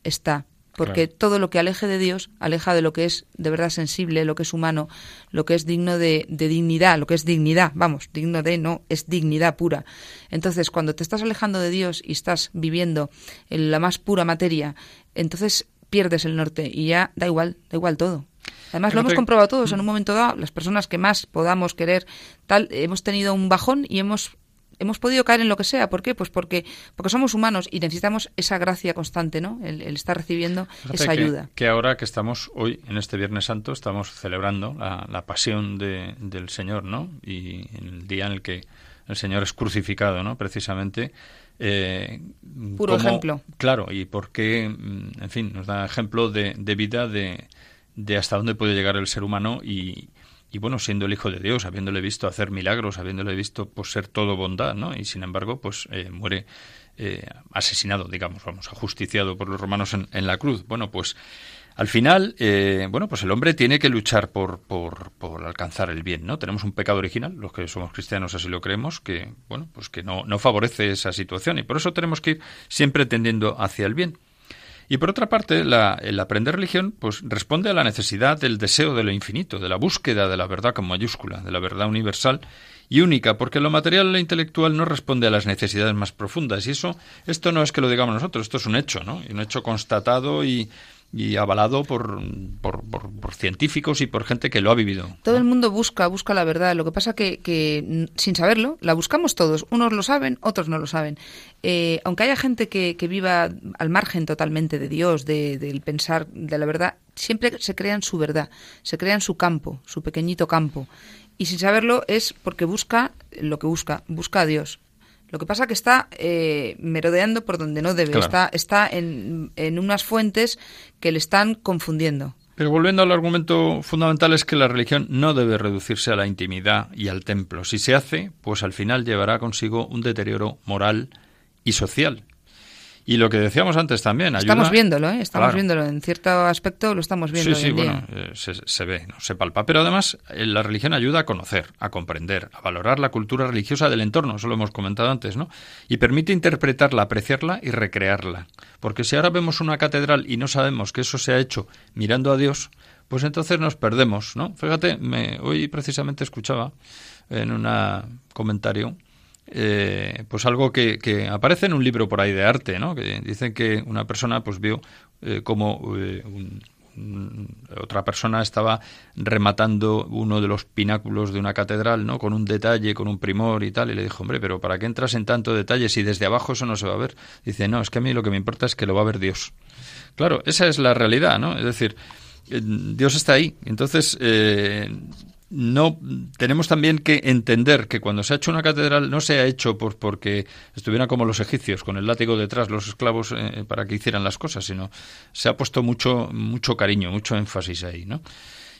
[0.03, 3.69] está porque todo lo que aleje de Dios aleja de lo que es de verdad
[3.69, 4.89] sensible, lo que es humano,
[5.31, 9.07] lo que es digno de, dignidad, lo que es dignidad, vamos, digno de no, es
[9.07, 9.85] dignidad pura.
[10.29, 13.09] Entonces, cuando te estás alejando de Dios y estás viviendo
[13.49, 14.75] en la más pura materia,
[15.13, 18.25] entonces pierdes el norte y ya da igual, da igual todo.
[18.71, 19.71] Además, lo hemos comprobado todos.
[19.71, 22.05] En un momento dado, las personas que más podamos querer,
[22.45, 24.35] tal, hemos tenido un bajón y hemos
[24.79, 25.89] hemos podido caer en lo que sea.
[25.89, 26.15] ¿Por qué?
[26.15, 29.59] Pues porque, porque somos humanos y necesitamos esa gracia constante, ¿no?
[29.63, 31.49] El, estar recibiendo esa ayuda.
[31.55, 36.83] Que ahora que estamos hoy, en este Viernes Santo, estamos celebrando la, pasión del Señor,
[36.83, 37.09] ¿no?
[37.23, 38.61] Y en el día en el que
[39.07, 40.37] el Señor es crucificado, ¿no?
[40.37, 41.11] Precisamente.
[41.59, 42.19] Eh,
[42.75, 43.41] Puro ejemplo.
[43.57, 47.47] Claro, y porque, mm, en fin, nos da ejemplo de, de vida de,
[47.95, 50.09] de hasta dónde puede llegar el ser humano y,
[50.55, 54.07] y bueno, siendo el Hijo de Dios, habiéndole visto hacer milagros, habiéndole visto pues, ser
[54.07, 54.95] todo bondad, ¿no?
[54.95, 56.45] Y sin embargo, pues eh, muere
[56.95, 60.65] eh, asesinado, digamos, vamos, ajusticiado por los romanos en, la cruz.
[60.65, 61.17] Bueno, pues
[61.75, 66.03] al final, eh, bueno, pues el hombre tiene que luchar por, por, por, alcanzar el
[66.03, 66.39] bien, ¿no?
[66.39, 70.03] Tenemos un pecado original, los que somos cristianos así lo creemos, que, bueno, pues que
[70.03, 73.93] no, no favorece esa situación y por eso tenemos que ir siempre tendiendo hacia el
[73.93, 74.17] bien.
[74.87, 79.03] Y por otra parte, el aprender religión pues responde a la necesidad del deseo de
[79.03, 82.41] lo infinito, de la búsqueda de la verdad con mayúscula, de la verdad universal
[82.87, 86.67] y única, porque lo material lo intelectual no responde a las necesidades más profundas.
[86.67, 86.95] Y eso,
[87.25, 89.23] esto no es que lo digamos nosotros, esto es un hecho, ¿no?
[89.27, 90.69] Un hecho constatado y,
[91.13, 92.21] y avalado por,
[92.61, 95.15] por, por, científicos y por gente que lo ha vivido.
[95.23, 96.75] Todo el mundo busca, busca la verdad.
[96.75, 99.65] Lo que pasa que, que sin saberlo, la buscamos todos.
[99.69, 101.17] Unos lo saben, otros no lo saben.
[101.63, 106.27] Eh, aunque haya gente que, que, viva al margen totalmente de Dios, de, del pensar
[106.27, 108.49] de la verdad, siempre se crean su verdad,
[108.83, 110.87] se crean su campo, su pequeñito campo.
[111.37, 114.79] Y sin saberlo es porque busca lo que busca, busca a Dios.
[115.29, 119.79] Lo que pasa que está eh, merodeando por donde no debe, está, está en, en
[119.79, 120.59] unas fuentes
[120.99, 122.35] que le están confundiendo.
[122.55, 126.87] Pero volviendo al argumento fundamental es que la religión no debe reducirse a la intimidad
[126.93, 127.65] y al templo.
[127.65, 131.09] Si se hace, pues al final llevará consigo un deterioro moral
[131.65, 132.23] y social.
[133.07, 134.53] Y lo que decíamos antes también, ayuda...
[134.53, 135.21] Estamos viéndolo, ¿eh?
[135.21, 135.85] Estamos viéndolo.
[135.85, 139.19] En cierto aspecto lo estamos viendo Sí, sí, bueno, eh, se, ve, ¿no?
[139.19, 139.67] se palpa.
[139.67, 143.89] Pero además eh, la religión ayuda a conocer, a comprender, a valorar la cultura religiosa
[143.89, 145.49] del entorno, eso lo hemos comentado antes, ¿no?
[145.87, 148.47] Y permite interpretarla, apreciarla y recrearla.
[148.79, 152.31] Porque si ahora vemos una catedral y no sabemos que eso se ha hecho mirando
[152.31, 152.71] a Dios,
[153.07, 154.55] pues entonces nos perdemos, ¿no?
[154.55, 156.71] Fíjate, me, hoy precisamente escuchaba
[157.29, 157.67] en un
[158.33, 158.95] comentario
[159.47, 162.95] eh, pues algo que, aparece en un libro por ahí de arte, ¿no?
[162.95, 164.81] Que dicen que una persona pues vio
[165.21, 166.23] eh, como eh,
[167.79, 168.79] otra persona estaba
[169.15, 172.17] rematando uno de los pináculos de una catedral, ¿no?
[172.17, 174.85] Con un detalle, con un primor y tal, y le dijo, hombre, pero ¿para qué
[174.85, 177.15] entras en tanto detalle si desde abajo eso no se va a ver?
[177.43, 179.05] Dice, no, es que a mí lo que me importa es que lo va a
[179.05, 179.53] ver Dios.
[180.15, 181.57] Claro, esa es la realidad, ¿no?
[181.57, 181.95] Es decir,
[182.47, 183.57] Dios está ahí.
[183.65, 184.17] Entonces,
[185.55, 185.99] no
[186.37, 189.77] tenemos también que entender que cuando se ha hecho una catedral no se ha hecho
[189.77, 193.95] por porque estuvieran como los egipcios con el látigo detrás los esclavos eh, para que
[193.95, 194.91] hicieran las cosas, sino
[195.31, 198.21] se ha puesto mucho mucho cariño, mucho énfasis ahí, ¿no?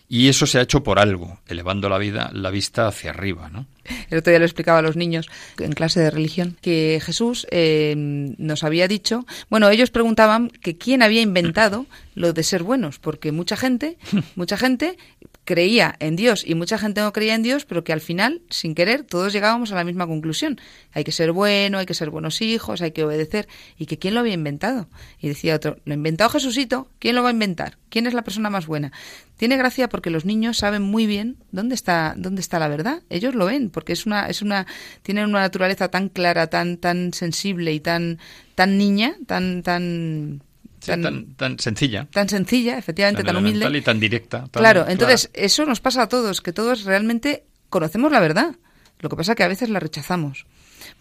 [0.07, 3.65] Y eso se ha hecho por algo, elevando la vida, la vista hacia arriba, ¿no?
[4.09, 5.27] El otro día lo explicaba a los niños
[5.57, 11.01] en clase de religión que Jesús eh, nos había dicho, bueno, ellos preguntaban que quién
[11.01, 13.97] había inventado lo de ser buenos, porque mucha gente,
[14.35, 14.97] mucha gente
[15.45, 18.75] creía en Dios y mucha gente no creía en Dios, pero que al final, sin
[18.75, 20.59] querer, todos llegábamos a la misma conclusión.
[20.91, 23.47] Hay que ser bueno, hay que ser buenos hijos, hay que obedecer.
[23.77, 24.89] ¿Y que quién lo había inventado?
[25.19, 27.77] Y decía otro, lo ha inventado Jesucito, ¿quién lo va a inventar?
[27.89, 28.91] ¿Quién es la persona más buena?
[29.37, 33.03] Tiene gracia porque los niños saben muy bien dónde está, dónde está la verdad.
[33.09, 34.65] Ellos lo ven, porque es una, es una,
[35.03, 38.17] tienen una naturaleza tan clara, tan, tan sensible y tan,
[38.55, 40.41] tan niña, tan, tan
[40.85, 42.07] tan, sencilla.
[42.11, 43.77] Tan sencilla, efectivamente, tan, humilde.
[43.77, 44.47] y tan directa.
[44.51, 48.55] claro, entonces eso nos pasa a todos, que todos realmente conocemos la verdad.
[48.99, 50.45] Lo que pasa es que a veces la rechazamos.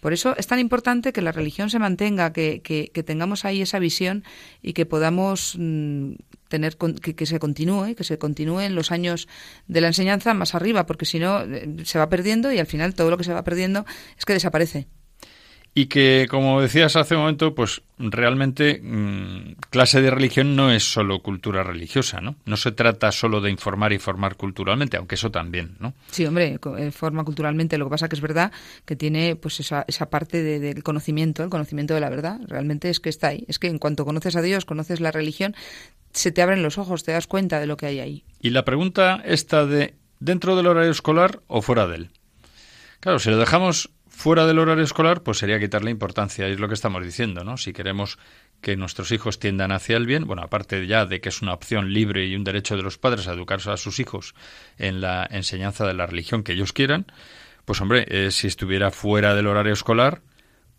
[0.01, 3.79] Por eso es tan importante que la religión se mantenga, que, que, tengamos ahí esa
[3.79, 4.25] visión
[4.63, 6.13] y que podamos mm,
[6.49, 9.29] tener que, que, se continúe, que se continúe en los años
[9.67, 12.95] de la enseñanza más arriba, porque si no eh, se va perdiendo y al final
[12.95, 13.85] todo lo que se va perdiendo
[14.19, 14.89] es que desaparece
[15.77, 20.85] y que, como decías hace un momento, pues realmente mm, clase de religión no es
[20.85, 22.37] solo cultura religiosa, ¿no?
[22.45, 25.93] No se trata solo de informar y formar culturalmente, aunque eso también, ¿no?
[26.13, 27.77] Sí, hombre, eh, forma culturalmente.
[27.77, 28.53] Lo que pasa que es verdad
[28.85, 32.39] que tiene pues esa, esa parte del conocimiento, el conocimiento de la verdad.
[32.47, 33.45] Realmente es que está ahí.
[33.49, 35.57] Es que en cuanto conoces a Dios, conoces la religión,
[36.13, 38.25] se te abren los ojos, te das cuenta de lo que hay ahí.
[38.41, 42.11] Y la pregunta está de, ¿dentro del horario escolar o fuera de él?
[43.01, 46.75] Claro, si lo dejamos fuera del horario escolar, pues sería quitarle importancia, es lo que
[46.75, 47.57] estamos diciendo, ¿no?
[47.57, 48.19] Si queremos
[48.61, 51.93] que nuestros hijos tiendan hacia el bien, bueno, aparte ya de que es una opción
[51.93, 54.35] libre y un derecho de los padres a educarse a sus hijos
[54.79, 57.07] en la enseñanza de la religión que ellos quieran,
[57.65, 60.23] pues hombre, eh, si estuviera fuera del horario escolar,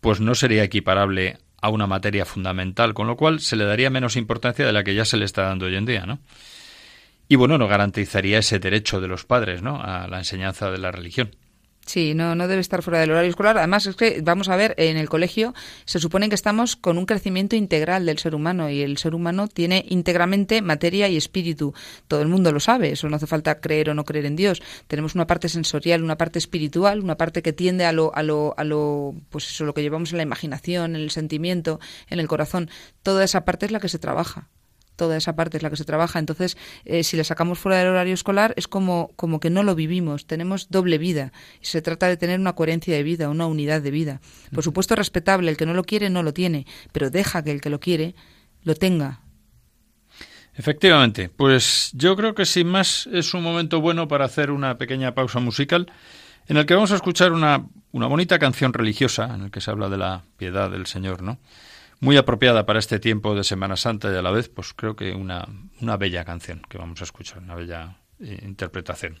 [0.00, 4.16] pues no sería equiparable a una materia fundamental, con lo cual se le daría menos
[4.16, 6.20] importancia de la que ya se le está dando hoy en día, ¿no?
[7.28, 9.80] Y bueno, no garantizaría ese derecho de los padres, ¿no?
[9.82, 11.30] A la enseñanza de la religión.
[11.86, 13.56] Sí, no, no debe estar fuera del horario escolar.
[13.58, 17.06] Además, es que, vamos a ver, en el colegio se supone que estamos con un
[17.06, 21.74] crecimiento integral del ser humano y el ser humano tiene íntegramente materia y espíritu.
[22.08, 24.62] Todo el mundo lo sabe, eso no hace falta creer o no creer en Dios.
[24.88, 28.54] Tenemos una parte sensorial, una parte espiritual, una parte que tiende a lo, a lo,
[28.56, 31.78] a lo, pues eso, lo que llevamos en la imaginación, en el sentimiento,
[32.10, 32.68] en el corazón.
[33.04, 34.48] Toda esa parte es la que se trabaja
[34.96, 36.18] toda esa parte es la que se trabaja.
[36.18, 39.74] Entonces, eh, si la sacamos fuera del horario escolar, es como, como que no lo
[39.74, 41.32] vivimos, tenemos doble vida.
[41.60, 44.20] Y se trata de tener una coherencia de vida, una unidad de vida.
[44.52, 47.60] Por supuesto, respetable, el que no lo quiere no lo tiene, pero deja que el
[47.60, 48.14] que lo quiere
[48.62, 49.20] lo tenga.
[50.54, 55.14] Efectivamente, pues yo creo que sin más es un momento bueno para hacer una pequeña
[55.14, 55.92] pausa musical
[56.48, 59.70] en el que vamos a escuchar una, una bonita canción religiosa en el que se
[59.70, 61.38] habla de la piedad del Señor, ¿no?
[62.00, 65.12] Muy apropiada para este tiempo de Semana Santa y a la vez, pues creo que
[65.12, 65.46] una,
[65.80, 69.20] una bella canción que vamos a escuchar, una bella eh, interpretación.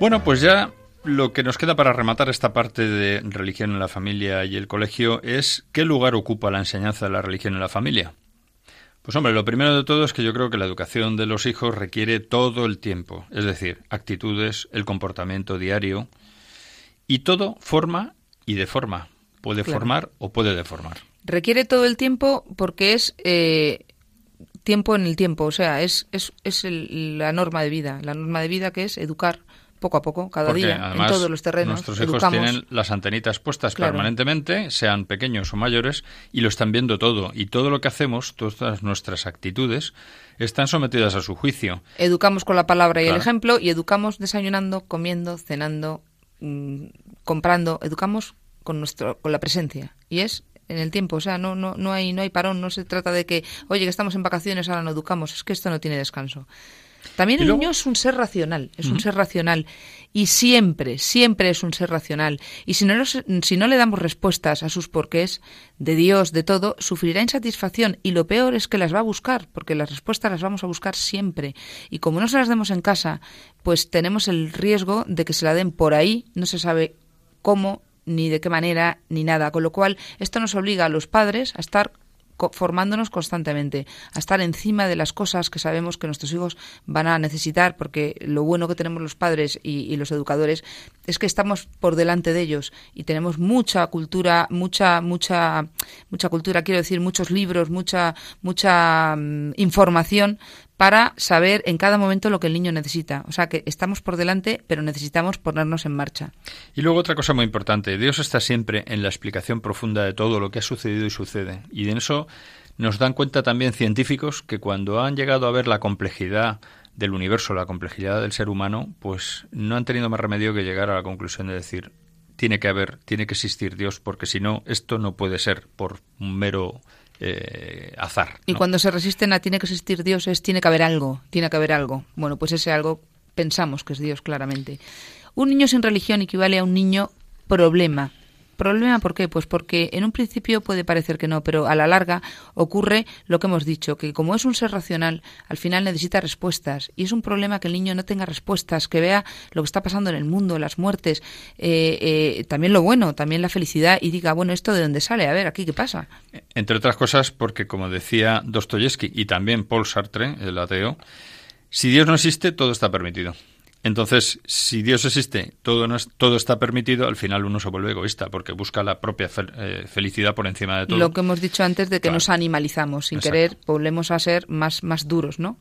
[0.00, 0.72] Bueno, pues ya
[1.04, 4.66] lo que nos queda para rematar esta parte de religión en la familia y el
[4.66, 8.14] colegio es qué lugar ocupa la enseñanza de la religión en la familia.
[9.02, 11.46] Pues hombre, lo primero de todo es que yo creo que la educación de los
[11.46, 16.08] hijos requiere todo el tiempo, es decir, actitudes, el comportamiento diario,
[17.06, 18.14] y todo forma
[18.46, 19.08] y deforma.
[19.42, 20.96] Puede formar o puede deformar.
[21.24, 23.84] Requiere todo el tiempo porque es eh,
[24.62, 28.40] tiempo en el tiempo, o sea, es, es, es la norma de vida, la norma
[28.40, 29.43] de vida que es educar
[29.84, 31.74] poco a poco, cada día, en todos los terrenos.
[31.86, 36.98] Nuestros hijos tienen las antenitas puestas permanentemente, sean pequeños o mayores, y lo están viendo
[36.98, 37.32] todo.
[37.34, 39.92] Y todo lo que hacemos, todas nuestras actitudes,
[40.38, 41.82] están sometidas a su juicio.
[41.98, 46.02] Educamos con la palabra y el ejemplo, y educamos desayunando, comiendo, cenando,
[46.40, 46.86] mm,
[47.24, 47.78] comprando.
[47.82, 49.94] Educamos con, nuestro, con la presencia.
[50.08, 52.70] Y es en el tiempo, o sea, no, no, no, hay, no hay parón, no
[52.70, 55.68] se trata de que, oye, que estamos en vacaciones, ahora no educamos, es que esto
[55.68, 56.48] no tiene descanso.
[57.16, 59.66] También el niño es un ser racional, es un ser racional.
[60.12, 62.40] Y siempre, siempre es un ser racional.
[62.66, 65.40] Y si no, si no le damos respuestas a sus porqués,
[65.78, 67.98] de Dios, de todo, sufrirá insatisfacción.
[68.02, 70.68] Y lo peor es que las va a buscar, porque las respuestas las vamos a
[70.68, 71.54] buscar siempre.
[71.90, 73.20] Y como no se las demos en casa,
[73.62, 76.94] pues tenemos el riesgo de que se la den por ahí, no se sabe
[77.42, 79.50] cómo, ni de qué manera, ni nada.
[79.50, 81.92] Con lo cual, esto nos obliga a los padres a estar
[82.52, 86.56] formándonos constantemente, a estar encima de las cosas que sabemos que nuestros hijos
[86.86, 90.64] van a necesitar, porque lo bueno que tenemos los padres y, los educadores
[91.06, 95.68] es que estamos por delante de ellos y tenemos mucha cultura, mucha, mucha,
[96.10, 100.38] mucha cultura, quiero decir, muchos libros, mucha, mucha mm, información
[100.76, 103.24] para saber en cada momento lo que el niño necesita.
[103.28, 106.32] O sea que estamos por delante, pero necesitamos ponernos en marcha.
[106.74, 110.40] Y luego otra cosa muy importante, Dios está siempre en la explicación profunda de todo
[110.40, 111.62] lo que ha sucedido y sucede.
[111.70, 112.26] Y en eso
[112.76, 116.60] nos dan cuenta también científicos que cuando han llegado a ver la complejidad
[116.96, 120.90] del universo, la complejidad del ser humano, pues no han tenido más remedio que llegar
[120.90, 121.92] a la conclusión de decir
[122.36, 126.00] tiene que haber, tiene que existir Dios, porque si no, esto no puede ser por
[126.18, 126.80] un mero
[127.20, 128.40] eh, azar.
[128.46, 131.50] Y cuando se resisten a tiene que existir Dios es tiene que haber algo, tiene
[131.50, 132.04] que haber algo.
[132.16, 133.00] Bueno, pues ese algo
[133.34, 134.80] pensamos que es Dios claramente.
[135.34, 137.10] Un niño sin religión equivale a un niño
[137.48, 138.12] problema,
[138.56, 139.28] ¿Problema por qué?
[139.28, 142.22] Pues porque en un principio puede parecer que no, pero a la larga
[142.54, 146.90] ocurre lo que hemos dicho, que como es un ser racional, al final necesita respuestas.
[146.96, 149.82] Y es un problema que el niño no tenga respuestas, que vea lo que está
[149.82, 151.22] pasando en el mundo, las muertes,
[151.58, 155.26] eh, eh, también lo bueno, también la felicidad, y diga, bueno, ¿esto de dónde sale?
[155.26, 156.08] A ver, aquí qué pasa.
[156.54, 160.96] Entre otras cosas, porque como decía Dostoyevsky y también Paul Sartre, el ateo,
[161.70, 163.34] si Dios no existe, todo está permitido.
[163.84, 167.90] Entonces, si Dios existe, todo, no es, todo está permitido, al final uno se vuelve
[167.90, 169.28] egoísta porque busca la propia
[169.58, 170.98] eh, felicidad por encima de todo.
[170.98, 174.82] Lo que hemos dicho antes de que nos animalizamos, sin querer volvemos a ser más,
[174.82, 175.58] más duros, ¿no?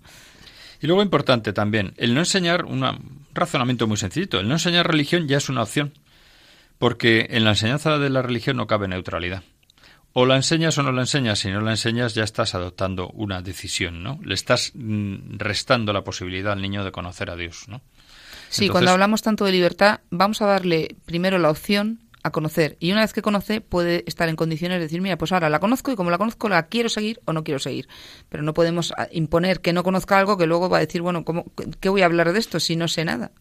[0.81, 2.85] Y luego importante también, el no enseñar un
[3.33, 5.91] razonamiento muy sencillito, el no enseñar religión ya es una opción,
[6.77, 9.43] porque en la enseñanza de la religión no cabe neutralidad.
[10.13, 13.41] O la enseñas o no la enseñas, si no la enseñas ya estás adoptando una
[13.41, 14.19] decisión, ¿no?
[14.23, 17.81] Le estás mm, restando la posibilidad al niño de conocer a Dios, ¿no?
[18.53, 22.77] Sí, cuando hablamos tanto de libertad, vamos a darle primero la opción a conocer.
[22.79, 25.59] Y una vez que conoce, puede estar en condiciones de decir, mira, pues ahora la
[25.59, 27.89] conozco y como la conozco, la quiero seguir o no quiero seguir.
[28.29, 31.25] Pero no podemos ah, imponer que no conozca algo que luego va a decir, bueno,
[31.25, 31.45] ¿cómo,
[31.81, 33.31] ¿qué voy a hablar de esto si no sé nada?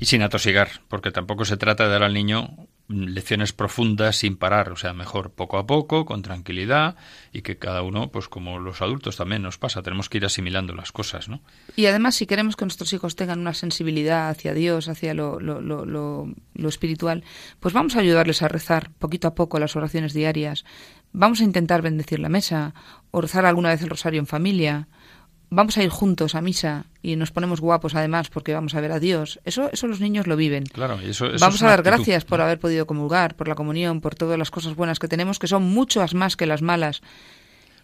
[0.00, 2.50] Y sin atosigar, porque tampoco se trata de dar al niño
[2.88, 6.96] lecciones profundas sin parar, o sea, mejor poco a poco, con tranquilidad
[7.32, 10.74] y que cada uno, pues como los adultos también nos pasa, tenemos que ir asimilando
[10.74, 11.40] las cosas, ¿no?
[11.76, 15.60] Y además, si queremos que nuestros hijos tengan una sensibilidad hacia Dios, hacia lo, lo,
[15.60, 17.24] lo, lo espiritual,
[17.60, 20.64] pues vamos a ayudarles a rezar poquito a poco las oraciones diarias,
[21.12, 22.74] vamos a intentar bendecir la mesa
[23.10, 24.88] o rezar alguna vez el rosario en familia,
[25.54, 28.92] vamos a ir juntos a misa y nos ponemos guapos además porque vamos a ver
[28.92, 29.40] a Dios.
[29.44, 30.64] Eso, eso los niños lo viven.
[30.64, 34.38] Claro, eso, vamos a dar gracias por haber podido comulgar, por la comunión, por todas
[34.38, 37.02] las cosas buenas que tenemos, que son muchas más que las malas.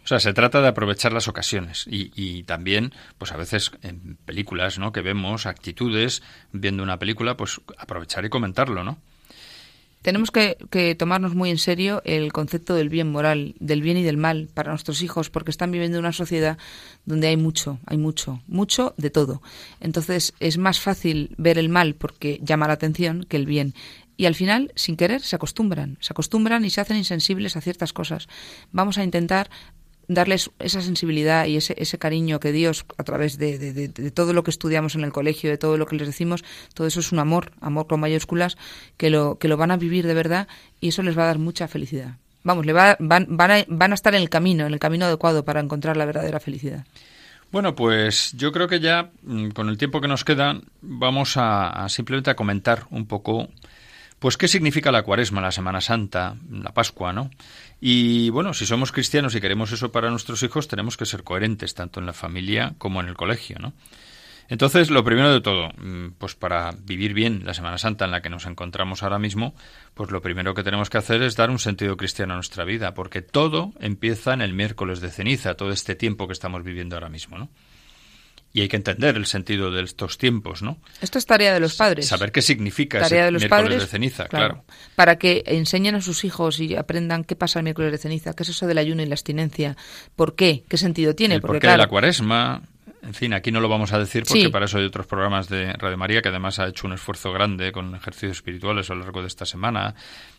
[0.02, 4.16] O sea, se trata de aprovechar las ocasiones y, y, también, pues a veces en
[4.24, 4.92] películas, ¿no?
[4.92, 8.98] Que vemos actitudes viendo una película, pues aprovechar y comentarlo, ¿no?
[10.02, 14.16] Tenemos que, tomarnos muy en serio el concepto del bien moral, del bien y del
[14.16, 16.56] mal para nuestros hijos, porque están viviendo en una sociedad
[17.04, 19.42] donde hay mucho, hay mucho, mucho de todo.
[19.80, 23.74] Entonces es más fácil ver el mal porque llama la atención que el bien.
[24.16, 27.92] Y al final, sin querer, se acostumbran, se acostumbran y se hacen insensibles a ciertas
[27.92, 28.28] cosas.
[28.70, 29.50] Vamos a intentar
[30.10, 34.42] darles esa sensibilidad y ese, ese cariño que Dios, a través de, de, todo lo
[34.42, 36.44] que estudiamos en el colegio, de todo lo que les decimos,
[36.74, 38.56] todo eso es un amor, amor con mayúsculas,
[38.96, 40.48] que lo, que lo van a vivir de verdad
[40.80, 42.16] y eso les va a dar mucha felicidad.
[42.42, 45.06] Vamos, le va, van, van, a, van a estar en el camino, en el camino
[45.06, 46.84] adecuado para encontrar la verdadera felicidad.
[47.52, 51.86] Bueno, pues yo creo que ya mm, con el tiempo que nos queda vamos a,
[51.88, 53.48] simplemente a comentar un poco
[54.18, 57.30] pues qué significa la Cuaresma, la Semana Santa, la Pascua, ¿no?
[57.80, 61.74] Y bueno, si somos cristianos y queremos eso para nuestros hijos, tenemos que ser coherentes
[61.74, 63.72] tanto en la familia como en el colegio, ¿no?
[64.50, 68.20] Entonces, lo primero de todo, mm, pues para vivir bien la Semana Santa en la
[68.20, 69.54] que nos encontramos ahora mismo,
[69.94, 72.92] pues lo primero que tenemos que hacer es dar un sentido cristiano a nuestra vida,
[72.92, 77.08] porque todo empieza en el miércoles de ceniza, todo este tiempo que estamos viviendo ahora
[77.08, 77.48] mismo, ¿no?
[78.52, 80.78] Y hay que entender el sentido de estos tiempos, ¿no?
[81.00, 82.08] Esto es tarea de los padres.
[82.08, 84.64] Saber qué significa tarea de los miércoles padres, de ceniza, claro,
[84.96, 88.42] Para que enseñen a sus hijos y aprendan qué pasa el miércoles de ceniza, qué
[88.42, 89.76] es eso del ayuno y la abstinencia,
[90.16, 91.36] por qué, qué sentido tiene.
[91.36, 92.62] El porque, porqué de la cuaresma,
[93.02, 95.72] en fin, aquí no lo vamos a decir porque para eso hay otros programas de
[95.72, 99.22] Radio María que además ha hecho un esfuerzo grande con ejercicios espirituales a lo largo
[99.22, 99.94] de esta semana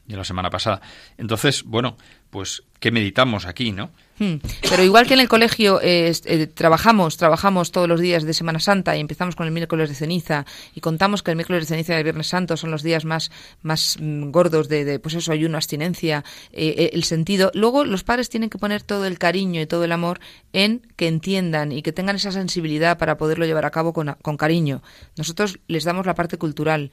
[0.07, 0.81] y la semana pasada.
[1.17, 1.97] Entonces, bueno,
[2.29, 3.91] pues, ¿qué meditamos aquí, no?
[4.17, 4.35] Hmm.
[4.69, 8.59] Pero igual que en el colegio eh, eh, trabajamos, trabajamos todos los días de Semana
[8.59, 10.45] Santa y empezamos con el miércoles de ceniza
[10.75, 13.31] y contamos que el miércoles de ceniza y el Viernes Santo son los días más,
[13.63, 17.51] más mm, gordos de, de, pues eso, ayuno, abstinencia, eh, el sentido.
[17.53, 20.19] Luego los padres tienen que poner todo el cariño y todo el amor
[20.53, 24.37] en que entiendan y que tengan esa sensibilidad para poderlo llevar a cabo con, con
[24.37, 24.83] cariño.
[25.17, 26.91] Nosotros les damos la parte cultural,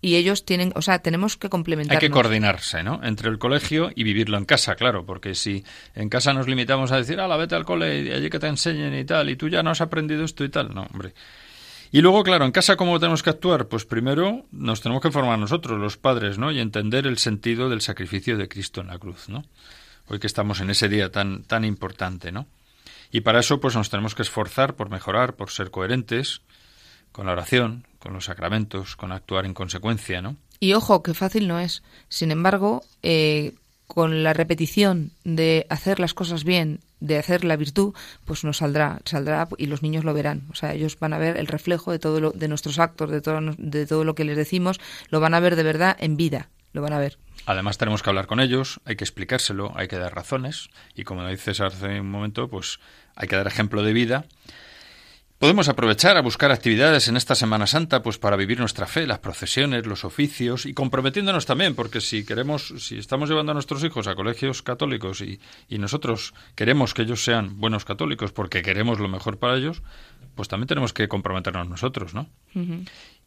[0.00, 1.96] y ellos tienen, o sea, tenemos que complementar.
[1.96, 3.00] Hay que coordinarse, ¿no?
[3.02, 6.96] Entre el colegio y vivirlo en casa, claro, porque si en casa nos limitamos a
[6.96, 9.62] decir, la vete al cole y allí que te enseñen y tal, y tú ya
[9.62, 11.12] no has aprendido esto y tal, no, hombre.
[11.92, 13.66] Y luego, claro, en casa, ¿cómo tenemos que actuar?
[13.66, 16.52] Pues primero nos tenemos que formar nosotros, los padres, ¿no?
[16.52, 19.44] Y entender el sentido del sacrificio de Cristo en la cruz, ¿no?
[20.06, 22.46] Hoy que estamos en ese día tan, tan importante, ¿no?
[23.10, 26.42] Y para eso, pues nos tenemos que esforzar por mejorar, por ser coherentes,
[27.12, 30.36] con la oración, con los sacramentos, con actuar en consecuencia, ¿no?
[30.58, 31.82] Y ojo, que fácil no es.
[32.08, 33.54] Sin embargo, eh,
[33.86, 37.94] con la repetición de hacer las cosas bien, de hacer la virtud,
[38.24, 40.46] pues nos saldrá, saldrá y los niños lo verán.
[40.50, 43.20] O sea, ellos van a ver el reflejo de todo lo, de nuestros actos, de
[43.20, 46.50] todo, de todo lo que les decimos, lo van a ver de verdad en vida,
[46.72, 47.18] lo van a ver.
[47.46, 51.26] Además tenemos que hablar con ellos, hay que explicárselo, hay que dar razones y como
[51.26, 52.78] dices hace un momento, pues
[53.16, 54.26] hay que dar ejemplo de vida
[55.40, 59.20] Podemos aprovechar a buscar actividades en esta Semana Santa pues para vivir nuestra fe, las
[59.20, 64.06] procesiones, los oficios y comprometiéndonos también, porque si queremos, si estamos llevando a nuestros hijos
[64.06, 69.08] a colegios católicos y, y nosotros queremos que ellos sean buenos católicos porque queremos lo
[69.08, 69.82] mejor para ellos,
[70.34, 72.28] pues también tenemos que comprometernos nosotros, ¿no?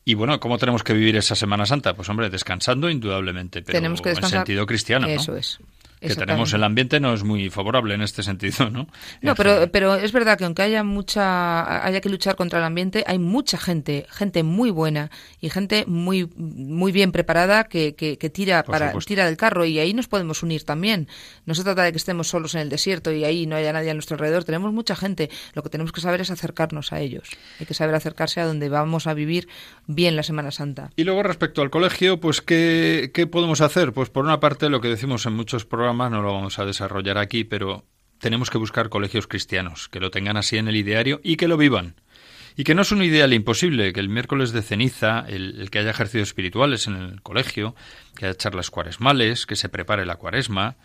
[0.05, 1.95] Y bueno, ¿cómo tenemos que vivir esa Semana Santa?
[1.95, 5.14] Pues hombre, descansando indudablemente, pero tenemos que en sentido cristiano, ¿no?
[5.14, 5.59] Eso es
[6.04, 8.88] que tenemos el ambiente no es muy favorable en este sentido, ¿no?
[9.22, 13.04] No, pero, pero es verdad que aunque haya mucha, haya que luchar contra el ambiente,
[13.08, 18.64] hay mucha gente, gente muy buena y gente muy, muy bien preparada que, que, tira
[18.64, 21.08] para, tira del carro y ahí nos podemos unir también.
[21.45, 23.91] No se trata de que estemos solos en el desierto y ahí no haya nadie
[23.91, 24.43] a nuestro alrededor.
[24.43, 25.30] Tenemos mucha gente.
[25.54, 27.30] Lo que tenemos que saber es acercarnos a ellos.
[27.60, 29.47] Hay que saber acercarse a donde vamos a vivir
[29.88, 30.91] bien la Semana Santa.
[30.95, 33.93] Y luego respecto al colegio, pues ¿qué, qué podemos hacer?
[33.93, 37.18] Pues por una parte lo que decimos en muchos programas no lo vamos a desarrollar
[37.18, 37.86] aquí, pero
[38.20, 41.58] tenemos que buscar colegios cristianos, que lo tengan así en el ideario y que lo
[41.58, 41.96] vivan.
[42.56, 45.89] Y que no es un ideal imposible, que el miércoles de ceniza, el, que haya
[45.89, 47.76] ejercicios espirituales en el colegio,
[48.16, 50.78] que haya charlas cuaresmales, que se prepare la cuaresma,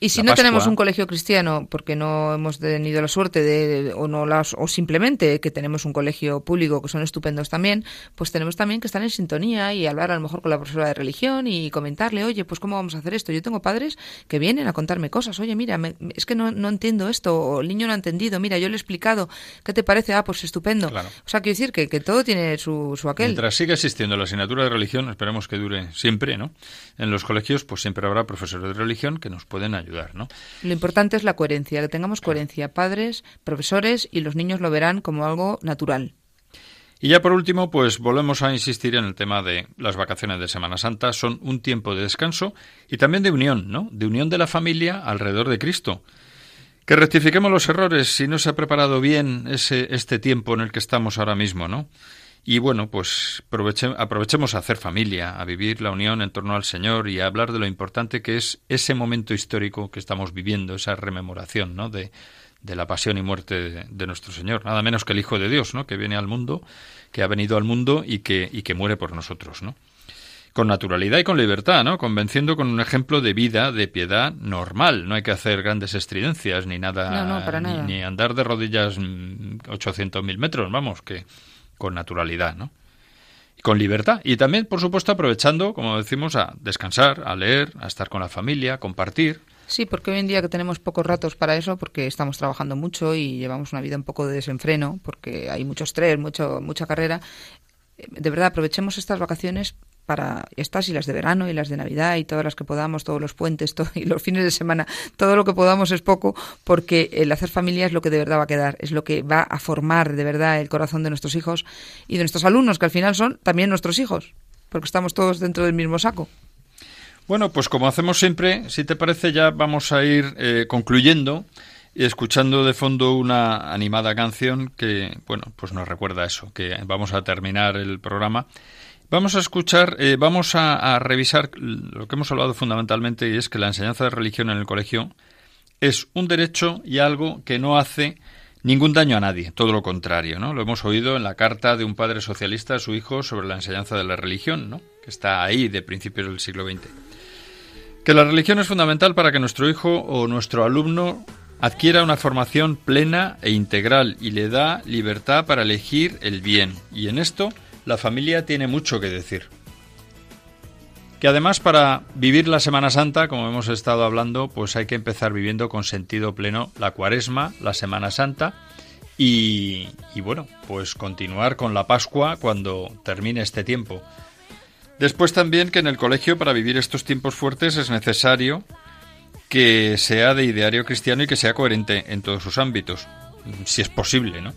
[0.00, 4.08] y si no tenemos un colegio cristiano, porque no hemos tenido la suerte de, o
[4.08, 7.84] no las, o simplemente que tenemos un colegio público que son estupendos también,
[8.14, 10.88] pues tenemos también que estar en sintonía y hablar a lo mejor con la profesora
[10.88, 13.32] de religión y comentarle, oye, pues cómo vamos a hacer esto.
[13.32, 15.78] Yo tengo padres que vienen a contarme cosas, oye, mira,
[16.14, 18.74] es que no, no, entiendo esto, o el niño no ha entendido, mira, yo le
[18.74, 19.28] he explicado,
[19.64, 20.14] ¿qué te parece?
[20.14, 20.88] Ah, pues estupendo.
[20.88, 23.28] O sea, quiero decir que, que todo tiene su, su aquel.
[23.28, 26.50] Mientras siga existiendo la asignatura de religión, esperemos que dure siempre, ¿no?
[26.98, 29.87] En los colegios, pues siempre habrá profesores de religión que nos pueden ayudar.
[30.62, 35.00] Lo importante es la coherencia, que tengamos coherencia, padres, profesores, y los niños lo verán
[35.00, 36.14] como algo natural.
[37.00, 40.48] Y ya por último, pues volvemos a insistir en el tema de las vacaciones de
[40.48, 41.12] Semana Santa.
[41.12, 42.54] Son un tiempo de descanso
[42.88, 43.88] y también de unión, ¿no?
[43.92, 46.02] De unión de la familia alrededor de Cristo.
[46.84, 50.72] Que rectifiquemos los errores si no se ha preparado bien ese, este tiempo en el
[50.72, 51.88] que estamos ahora mismo, ¿no?
[52.50, 57.06] Y bueno, pues aprovechemos a hacer familia, a vivir la unión en torno al Señor
[57.06, 60.94] y a hablar de lo importante que es ese momento histórico que estamos viviendo, esa
[60.94, 61.90] rememoración ¿no?
[61.90, 62.10] de,
[62.62, 65.74] de la pasión y muerte de, nuestro Señor, nada menos que el Hijo de Dios,
[65.74, 65.86] ¿no?
[65.86, 66.62] que viene al mundo,
[67.12, 69.60] que ha venido al mundo y que, y que muere por nosotros.
[69.60, 69.74] ¿no?
[70.54, 71.98] con naturalidad y con libertad, ¿no?
[71.98, 75.06] Convenciendo con un ejemplo de vida, de piedad normal.
[75.06, 80.40] No hay que hacer grandes estridencias ni nada, Ni, ni, andar de rodillas 800.000 mm,
[80.40, 81.26] metros, vamos, que
[81.78, 82.70] con naturalidad, ¿no?
[83.62, 84.20] Con libertad.
[84.24, 88.28] Y también, por supuesto, aprovechando, como decimos, a descansar, a leer, a estar con la
[88.28, 92.06] familia, a compartir, Sí, porque hoy en día que tenemos pocos ratos para eso, porque
[92.06, 96.18] estamos trabajando mucho y llevamos una vida un poco de desenfreno, porque hay mucho estrés,
[96.18, 97.20] mucho, mucha carrera,
[97.98, 99.74] eh, de verdad aprovechemos estas vacaciones
[100.08, 103.04] para estas y las de verano y las de Navidad y todas las que podamos,
[103.04, 104.86] todos los puentes y los fines de semana,
[105.18, 106.34] todo lo que podamos es poco,
[106.64, 109.20] porque el hacer familia es lo que de verdad va a quedar, es lo que
[109.20, 111.66] va a formar de verdad el corazón de nuestros hijos
[112.06, 114.32] y de nuestros alumnos, que al final son también nuestros hijos,
[114.70, 116.26] porque estamos todos dentro del mismo saco.
[117.26, 121.44] Bueno, pues como hacemos siempre, si te parece ya vamos a ir eh, concluyendo
[121.94, 127.12] y escuchando de fondo una animada canción que, bueno, pues nos recuerda eso, que vamos
[127.12, 128.46] a terminar el programa.
[129.10, 133.58] Vamos a escuchar, eh, vamos a, revisar lo que hemos hablado fundamentalmente y es que
[133.58, 135.10] la enseñanza de religión en el colegio
[135.80, 138.18] es un derecho y algo que no hace
[138.62, 140.52] ningún daño a nadie, todo lo contrario, ¿no?
[140.52, 143.54] Lo hemos oído en la carta de un padre socialista a su hijo sobre la
[143.54, 144.82] enseñanza de la religión, ¿no?
[145.02, 146.82] Que está ahí de principios del siglo XX.
[148.04, 151.24] Que la religión es fundamental para que nuestro hijo o nuestro alumno
[151.60, 156.74] adquiera una formación plena e integral y le da libertad para elegir el bien.
[156.92, 157.48] Y en esto
[157.88, 159.48] la familia tiene mucho que decir.
[161.20, 165.32] Que además para vivir la Semana Santa, como hemos estado hablando, pues hay que empezar
[165.32, 168.54] viviendo con sentido pleno la Cuaresma, la Semana Santa
[169.16, 174.02] y, y bueno, pues continuar con la Pascua cuando termine este tiempo.
[174.98, 178.62] Después también que en el colegio para vivir estos tiempos fuertes es necesario
[179.48, 183.08] que sea de ideario cristiano y que sea coherente en todos sus ámbitos,
[183.64, 184.52] si es posible, ¿no?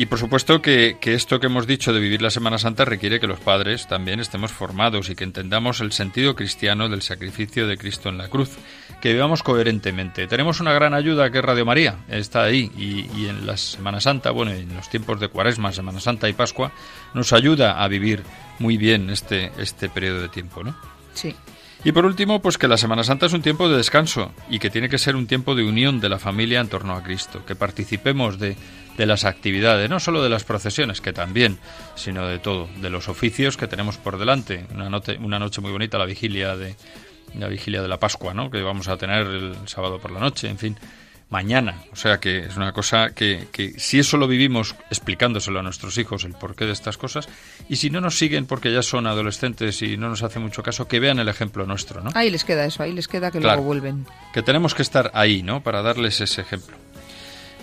[0.00, 3.26] Y por supuesto que, esto que hemos dicho de vivir la Semana Santa requiere que
[3.26, 8.08] los padres también estemos formados y que entendamos el sentido cristiano del sacrificio de Cristo
[8.08, 8.56] en la cruz,
[9.02, 10.26] que vivamos coherentemente.
[10.26, 14.00] Tenemos una gran ayuda que es Radio María, está ahí y, y en la Semana
[14.00, 16.72] Santa, bueno, en los tiempos de Cuaresma, Semana Santa y Pascua,
[17.12, 18.22] nos ayuda a vivir
[18.58, 20.74] muy bien este, este periodo de tiempo, ¿no?
[21.12, 21.36] Sí.
[21.82, 24.68] Y por último, pues que la Semana Santa es un tiempo de descanso y que
[24.68, 27.54] tiene que ser un tiempo de unión de la familia en torno a Cristo, que
[27.54, 28.56] participemos de,
[28.98, 31.58] de las actividades, no solo de las procesiones, que también,
[31.94, 34.66] sino de todo, de los oficios que tenemos por delante.
[34.74, 36.76] Una noche, una noche muy bonita, la vigilia de
[37.38, 38.50] la vigilia de la Pascua, ¿no?
[38.50, 40.76] que vamos a tener el sábado por la noche, en fin
[41.30, 41.76] mañana.
[41.92, 45.96] O sea que es una cosa que, que, si eso lo vivimos explicándoselo a nuestros
[45.96, 47.28] hijos el porqué de estas cosas,
[47.68, 50.88] y si no nos siguen porque ya son adolescentes y no nos hace mucho caso,
[50.88, 52.10] que vean el ejemplo nuestro, ¿no?
[52.14, 54.06] Ahí les queda eso, ahí les queda que luego vuelven.
[54.32, 55.62] Que tenemos que estar ahí, ¿no?
[55.62, 56.76] Para darles ese ejemplo.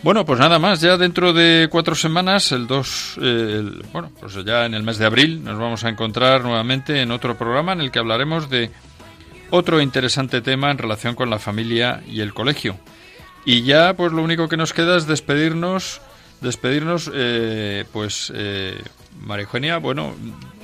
[0.04, 4.66] Bueno, pues nada más, ya dentro de cuatro semanas, el 2, eh, bueno, pues ya
[4.66, 7.92] en el mes de abril nos vamos a encontrar nuevamente en otro programa en el
[7.92, 8.70] que hablaremos de
[9.50, 12.78] otro interesante tema en relación con la familia y el colegio.
[13.48, 16.02] Y ya, pues lo único que nos queda es despedirnos,
[16.42, 18.78] despedirnos, eh, pues, eh,
[19.22, 20.14] María Eugenia, bueno,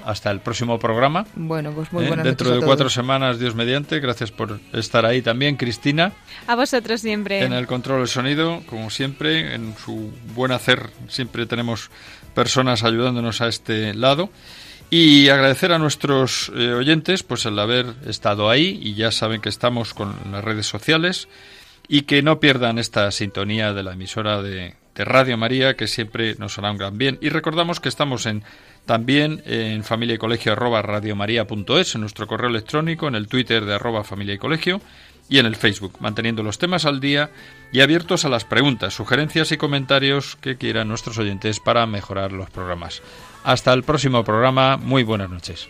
[0.04, 1.26] hasta el próximo programa.
[1.34, 2.08] Bueno, pues muy ¿Eh?
[2.10, 4.02] buenas Dentro de cuatro semanas, Dios mediante.
[4.02, 6.12] Gracias por estar ahí también, Cristina.
[6.46, 7.42] A vosotros siempre.
[7.46, 11.90] En el control del sonido, como siempre, en su buen hacer, siempre tenemos
[12.36, 14.30] personas ayudándonos a este lado.
[14.90, 19.48] Y agradecer a nuestros eh, oyentes pues el haber estado ahí y ya saben que
[19.48, 21.30] estamos con las redes sociales
[21.88, 26.60] y que no pierdan esta sintonía de la emisora de, Radio María, que siempre nos
[26.60, 27.18] hará un gran bien.
[27.20, 28.44] Y recordamos que estamos en
[28.86, 34.04] también en familia y colegio arroba en nuestro correo electrónico, en el Twitter de arroba
[34.04, 34.82] familia y colegio
[35.30, 37.32] y en el Facebook, manteniendo los temas al día
[37.72, 42.50] y abiertos a las preguntas, sugerencias y comentarios que quieran nuestros oyentes para mejorar los
[42.50, 43.02] programas.
[43.44, 45.70] Hasta el próximo programa, muy buenas noches.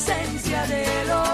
[0.00, 1.29] esencia de lo